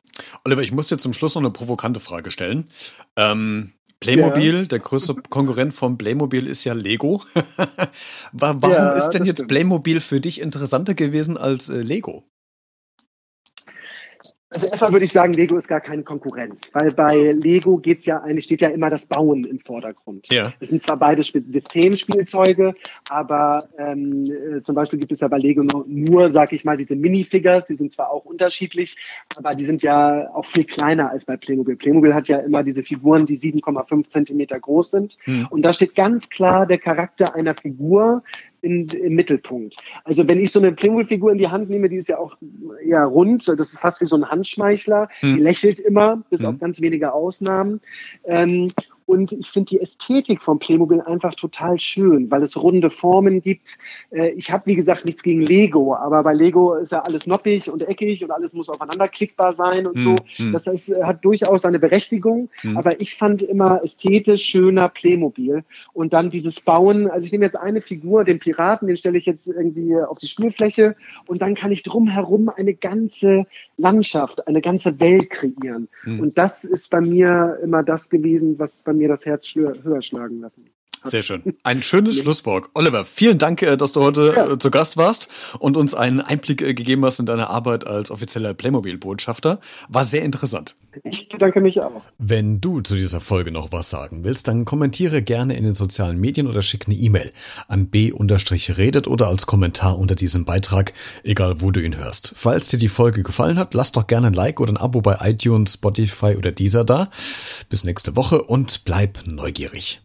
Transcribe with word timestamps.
Oliver, 0.45 0.61
ich 0.61 0.71
muss 0.71 0.87
dir 0.89 0.97
zum 0.97 1.13
Schluss 1.13 1.35
noch 1.35 1.43
eine 1.43 1.51
provokante 1.51 1.99
Frage 1.99 2.31
stellen. 2.31 2.65
Ähm, 3.15 3.71
Playmobil, 3.99 4.55
ja. 4.55 4.63
der 4.63 4.79
größte 4.79 5.15
Konkurrent 5.29 5.73
von 5.73 5.97
Playmobil 5.97 6.47
ist 6.47 6.63
ja 6.63 6.73
Lego. 6.73 7.21
Warum 8.33 8.71
ja, 8.71 8.89
ist 8.91 9.11
denn 9.11 9.25
jetzt 9.25 9.39
stimmt. 9.39 9.49
Playmobil 9.49 9.99
für 9.99 10.19
dich 10.19 10.41
interessanter 10.41 10.93
gewesen 10.93 11.37
als 11.37 11.69
äh, 11.69 11.81
Lego? 11.81 12.23
Also 14.53 14.67
erstmal 14.67 14.91
würde 14.93 15.05
ich 15.05 15.11
sagen, 15.11 15.33
Lego 15.33 15.57
ist 15.57 15.67
gar 15.67 15.81
keine 15.81 16.03
Konkurrenz, 16.03 16.61
weil 16.73 16.91
bei 16.91 17.31
Lego 17.31 17.77
geht 17.77 18.05
ja 18.05 18.21
eigentlich 18.21 18.45
steht 18.45 18.61
ja 18.61 18.69
immer 18.69 18.89
das 18.89 19.07
Bauen 19.07 19.45
im 19.45 19.59
Vordergrund. 19.59 20.27
Ja. 20.31 20.53
Es 20.59 20.69
sind 20.69 20.83
zwar 20.83 20.97
beide 20.97 21.23
Systemspielzeuge, 21.23 22.75
aber 23.09 23.67
ähm, 23.77 24.25
äh, 24.25 24.61
zum 24.61 24.75
Beispiel 24.75 24.99
gibt 24.99 25.11
es 25.11 25.21
ja 25.21 25.27
bei 25.27 25.37
Lego 25.37 25.61
nur, 25.63 25.85
nur 25.87 26.31
sag 26.31 26.53
ich 26.53 26.65
mal, 26.65 26.77
diese 26.77 26.95
Minifigures, 26.95 27.65
die 27.65 27.73
sind 27.73 27.91
zwar 27.91 28.11
auch 28.11 28.25
unterschiedlich, 28.25 28.95
aber 29.35 29.55
die 29.55 29.65
sind 29.65 29.81
ja 29.81 30.29
auch 30.33 30.45
viel 30.45 30.65
kleiner 30.65 31.09
als 31.09 31.25
bei 31.25 31.37
Playmobil. 31.37 31.75
Playmobil 31.75 32.13
hat 32.13 32.27
ja 32.27 32.37
immer 32.37 32.63
diese 32.63 32.83
Figuren, 32.83 33.25
die 33.25 33.39
7,5 33.39 34.09
Zentimeter 34.09 34.59
groß 34.59 34.91
sind. 34.91 35.17
Mhm. 35.25 35.47
Und 35.49 35.63
da 35.63 35.73
steht 35.73 35.95
ganz 35.95 36.29
klar 36.29 36.67
der 36.67 36.77
Charakter 36.77 37.33
einer 37.33 37.55
Figur 37.55 38.23
in, 38.63 38.87
im 38.87 39.13
Mittelpunkt. 39.13 39.75
Also 40.03 40.27
wenn 40.27 40.39
ich 40.39 40.51
so 40.51 40.59
eine 40.59 40.71
Playmobil-Figur 40.71 41.31
in 41.31 41.37
die 41.37 41.49
Hand 41.49 41.69
nehme, 41.69 41.89
die 41.89 41.97
ist 41.97 42.07
ja 42.07 42.17
auch 42.17 42.37
ja 42.85 43.03
rund, 43.03 43.47
das 43.47 43.59
ist 43.59 43.79
fast 43.79 44.01
wie 44.01 44.05
so 44.05 44.15
ein 44.15 44.29
Handschmeichler, 44.29 45.09
hm. 45.19 45.35
die 45.35 45.41
lächelt 45.41 45.79
immer, 45.79 46.23
bis 46.29 46.39
hm. 46.39 46.47
auf 46.47 46.59
ganz 46.59 46.81
wenige 46.81 47.13
Ausnahmen. 47.13 47.81
Ähm, 48.25 48.71
und 49.05 49.31
ich 49.31 49.49
finde 49.49 49.69
die 49.69 49.81
Ästhetik 49.81 50.41
von 50.41 50.59
Playmobil 50.59 51.01
einfach 51.01 51.35
total 51.35 51.79
schön, 51.79 52.29
weil 52.31 52.43
es 52.43 52.61
runde 52.61 52.89
Formen 52.89 53.41
gibt. 53.41 53.77
Äh, 54.11 54.29
ich 54.31 54.51
habe, 54.51 54.65
wie 54.67 54.75
gesagt, 54.75 55.05
nichts 55.05 55.23
gegen 55.23 55.41
Lego, 55.41 55.95
aber 55.95 56.23
bei 56.23 56.33
Lego 56.33 56.75
ist 56.75 56.91
ja 56.91 57.01
alles 57.01 57.27
noppig 57.27 57.69
und 57.69 57.87
eckig 57.87 58.23
und 58.23 58.31
alles 58.31 58.53
muss 58.53 58.69
aufeinander 58.69 59.07
klickbar 59.07 59.53
sein 59.53 59.87
und 59.87 59.97
mm, 59.97 60.03
so. 60.03 60.15
Mm. 60.37 60.53
Das 60.53 60.67
heißt, 60.67 61.03
hat 61.03 61.23
durchaus 61.25 61.61
seine 61.63 61.79
Berechtigung. 61.79 62.49
Mm. 62.63 62.77
Aber 62.77 62.99
ich 63.01 63.15
fand 63.15 63.41
immer 63.41 63.83
ästhetisch 63.83 64.43
schöner 64.43 64.89
Playmobil. 64.89 65.63
Und 65.93 66.13
dann 66.13 66.29
dieses 66.29 66.61
Bauen, 66.61 67.09
also 67.09 67.25
ich 67.25 67.31
nehme 67.31 67.45
jetzt 67.45 67.57
eine 67.57 67.81
Figur, 67.81 68.23
den 68.23 68.39
Piraten, 68.39 68.87
den 68.87 68.97
stelle 68.97 69.17
ich 69.17 69.25
jetzt 69.25 69.47
irgendwie 69.47 69.95
auf 69.97 70.19
die 70.19 70.27
Spielfläche 70.27 70.95
und 71.27 71.41
dann 71.41 71.55
kann 71.55 71.71
ich 71.71 71.83
drumherum 71.83 72.49
eine 72.49 72.73
ganze 72.73 73.45
Landschaft, 73.77 74.47
eine 74.47 74.61
ganze 74.61 74.99
Welt 74.99 75.29
kreieren. 75.29 75.87
Mhm. 76.05 76.19
Und 76.19 76.37
das 76.37 76.63
ist 76.63 76.89
bei 76.89 77.01
mir 77.01 77.57
immer 77.63 77.83
das 77.83 78.09
gewesen, 78.09 78.59
was 78.59 78.83
bei 78.83 78.92
mir 78.93 79.09
das 79.09 79.25
Herz 79.25 79.53
höher 79.55 80.01
schlagen 80.01 80.39
lassen. 80.41 80.72
Sehr 81.03 81.23
schön. 81.23 81.55
Ein 81.63 81.83
schönes 81.83 82.19
Schlusswort. 82.19 82.69
Oliver, 82.73 83.05
vielen 83.05 83.37
Dank, 83.37 83.61
äh, 83.61 83.77
dass 83.77 83.91
du 83.91 84.01
heute 84.01 84.33
ja. 84.35 84.51
Äh, 84.51 84.57
zu 84.57 84.71
Gast 84.71 84.97
warst 84.97 85.29
und 85.59 85.77
uns 85.77 85.93
einen 85.93 86.21
Einblick 86.21 86.61
äh, 86.61 86.73
gegeben 86.73 87.03
hast 87.05 87.19
in 87.19 87.25
deine 87.25 87.49
Arbeit 87.49 87.85
als 87.85 88.09
offizieller 88.09 88.53
Playmobil-Botschafter. 88.53 89.59
War 89.89 90.03
sehr 90.03 90.23
interessant. 90.23 90.75
Ich 91.03 91.27
bedanke 91.27 91.59
mich 91.59 91.81
auch. 91.81 92.03
Wenn 92.19 92.61
du 92.61 92.81
zu 92.81 92.95
dieser 92.95 93.19
Folge 93.19 93.51
noch 93.51 93.71
was 93.71 93.89
sagen 93.89 94.23
willst, 94.23 94.47
dann 94.47 94.65
kommentiere 94.65 95.21
gerne 95.21 95.55
in 95.55 95.63
den 95.63 95.73
sozialen 95.73 96.19
Medien 96.19 96.47
oder 96.47 96.61
schick 96.61 96.85
eine 96.87 96.95
E-Mail 96.95 97.31
an 97.67 97.87
b-redet 97.87 99.07
oder 99.07 99.27
als 99.27 99.45
Kommentar 99.45 99.97
unter 99.97 100.15
diesem 100.15 100.45
Beitrag, 100.45 100.93
egal 101.23 101.61
wo 101.61 101.71
du 101.71 101.81
ihn 101.81 101.97
hörst. 101.97 102.33
Falls 102.35 102.67
dir 102.67 102.77
die 102.77 102.89
Folge 102.89 103.23
gefallen 103.23 103.57
hat, 103.57 103.73
lass 103.73 103.91
doch 103.91 104.07
gerne 104.07 104.27
ein 104.27 104.33
Like 104.33 104.59
oder 104.59 104.73
ein 104.73 104.77
Abo 104.77 105.01
bei 105.01 105.17
iTunes, 105.21 105.73
Spotify 105.73 106.35
oder 106.37 106.51
dieser 106.51 106.83
da. 106.83 107.09
Bis 107.69 107.83
nächste 107.83 108.15
Woche 108.15 108.43
und 108.43 108.85
bleib 108.85 109.25
neugierig. 109.25 110.01